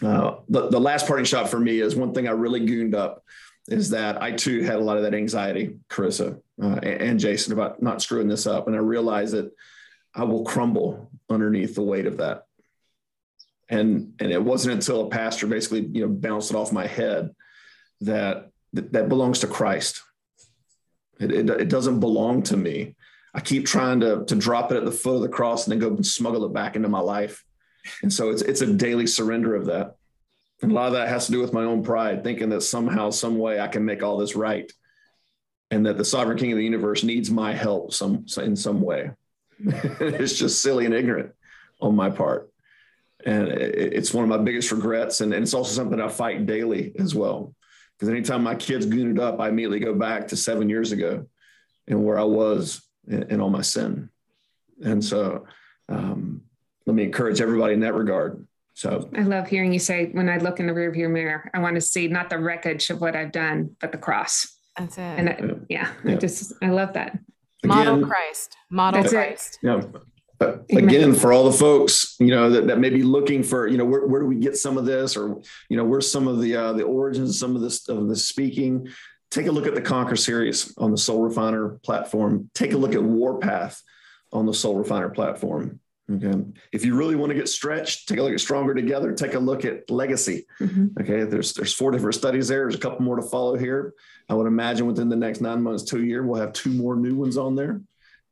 [0.03, 3.25] uh, the, the last parting shot for me is one thing I really gooned up
[3.69, 7.83] is that I too had a lot of that anxiety, Carissa uh, and Jason, about
[7.83, 8.67] not screwing this up.
[8.67, 9.53] And I realized that
[10.15, 12.47] I will crumble underneath the weight of that.
[13.69, 17.35] And, and it wasn't until a pastor basically, you know, bounced it off my head
[18.03, 20.03] that that, belongs to Christ.
[21.19, 22.97] It, it, it doesn't belong to me.
[23.35, 25.79] I keep trying to, to drop it at the foot of the cross and then
[25.79, 27.45] go and smuggle it back into my life.
[28.03, 29.97] And so it's, it's a daily surrender of that.
[30.63, 33.11] And a lot of that has to do with my own pride, thinking that somehow,
[33.11, 34.71] some way I can make all this right.
[35.71, 39.13] And that the sovereign king of the universe needs my help some in some way.
[39.61, 41.33] it's just silly and ignorant
[41.81, 42.51] on my part.
[43.25, 45.21] And it's one of my biggest regrets.
[45.21, 47.55] And, And, it's also something I fight daily as well.
[48.01, 51.27] Because anytime my kids goon it up, I immediately go back to seven years ago
[51.87, 54.09] and where I was in, in all my sin.
[54.83, 55.47] And so
[55.91, 56.43] um,
[56.87, 58.47] let me encourage everybody in that regard
[58.81, 61.75] so I love hearing you say, when I look in the rearview mirror, I want
[61.75, 64.57] to see not the wreckage of what I've done, but the cross.
[64.79, 65.03] That's it.
[65.03, 67.19] And I, yeah, yeah, I just, I love that.
[67.63, 68.57] Model again, Christ.
[68.71, 69.59] Model Christ.
[69.63, 69.67] It.
[69.67, 69.83] Yeah.
[70.41, 73.77] But again, for all the folks, you know, that, that may be looking for, you
[73.77, 76.41] know, where, where do we get some of this or, you know, where's some of
[76.41, 78.89] the, uh, the origins, of some of this, of the speaking,
[79.31, 82.49] take a look at the Conquer series on the Soul Refiner platform.
[82.55, 83.83] Take a look at Warpath
[84.33, 85.79] on the Soul Refiner platform.
[86.11, 86.43] Okay.
[86.73, 89.13] If you really want to get stretched, take a look at Stronger Together.
[89.13, 90.47] Take a look at Legacy.
[90.59, 91.03] Mm-hmm.
[91.03, 91.25] Okay.
[91.25, 92.63] There's there's four different studies there.
[92.63, 93.95] There's a couple more to follow here.
[94.29, 97.15] I would imagine within the next nine months two year, we'll have two more new
[97.15, 97.81] ones on there.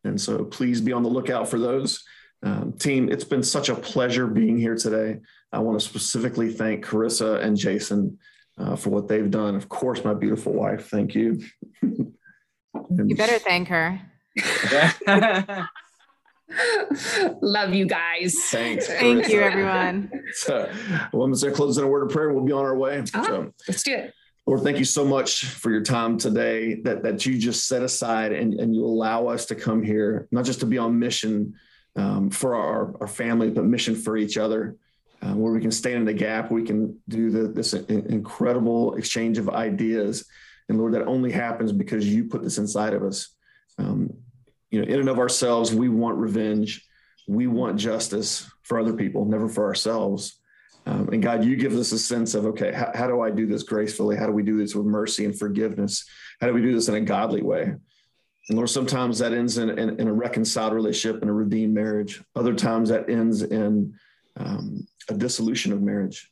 [0.05, 2.05] And so please be on the lookout for those.
[2.43, 5.19] Um, team, it's been such a pleasure being here today.
[5.53, 8.19] I want to specifically thank Carissa and Jason
[8.59, 9.57] uh, for what they've done.
[9.57, 10.89] Of course, my beautiful wife.
[10.89, 11.43] Thank you.
[11.83, 14.01] you better thank her.
[17.43, 18.35] Love you guys.
[18.51, 18.87] Thanks.
[18.87, 20.11] Thank you, everyone.
[20.35, 20.71] So,
[21.11, 22.31] well, I'm going to close in a word of prayer.
[22.31, 22.99] We'll be on our way.
[22.99, 23.25] Uh-huh.
[23.25, 24.13] So, let's do it.
[24.49, 28.33] Lord, thank you so much for your time today that, that you just set aside
[28.33, 31.53] and, and you allow us to come here, not just to be on mission,
[31.97, 34.77] um, for our, our family, but mission for each other,
[35.21, 36.51] uh, where we can stand in the gap.
[36.51, 40.25] We can do the, this incredible exchange of ideas.
[40.71, 43.29] And Lord, that only happens because you put this inside of us.
[43.77, 44.15] Um,
[44.71, 46.89] you know, in and of ourselves, we want revenge.
[47.27, 50.38] We want justice for other people, never for ourselves.
[50.89, 53.45] Um, and God, you give us a sense of, okay, how, how do I do
[53.47, 54.17] this gracefully?
[54.17, 56.07] How do we do this with mercy and forgiveness?
[56.41, 57.65] How do we do this in a godly way?
[57.65, 62.23] And Lord, sometimes that ends in, in, in a reconciled relationship and a redeemed marriage.
[62.35, 63.99] Other times that ends in
[64.39, 66.31] um, a dissolution of marriage.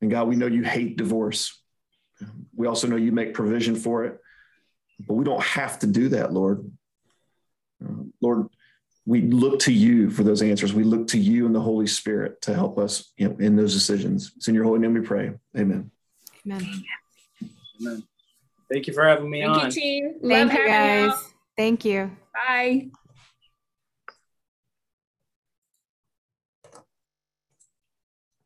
[0.00, 1.62] And God, we know you hate divorce.
[2.56, 4.18] We also know you make provision for it,
[4.98, 6.68] but we don't have to do that, Lord.
[7.84, 8.48] Uh, Lord,
[9.08, 10.74] we look to you for those answers.
[10.74, 13.72] We look to you and the Holy Spirit to help us you know, in those
[13.72, 14.32] decisions.
[14.36, 15.32] It's in your holy name we pray.
[15.56, 15.90] Amen.
[16.46, 16.84] Amen.
[17.80, 18.02] Amen.
[18.70, 19.54] Thank you for having me on.
[19.54, 19.66] Thank on.
[19.66, 20.12] you, team.
[20.20, 21.24] Thank Love you having guys.
[21.56, 22.10] Thank you.
[22.34, 22.88] Bye.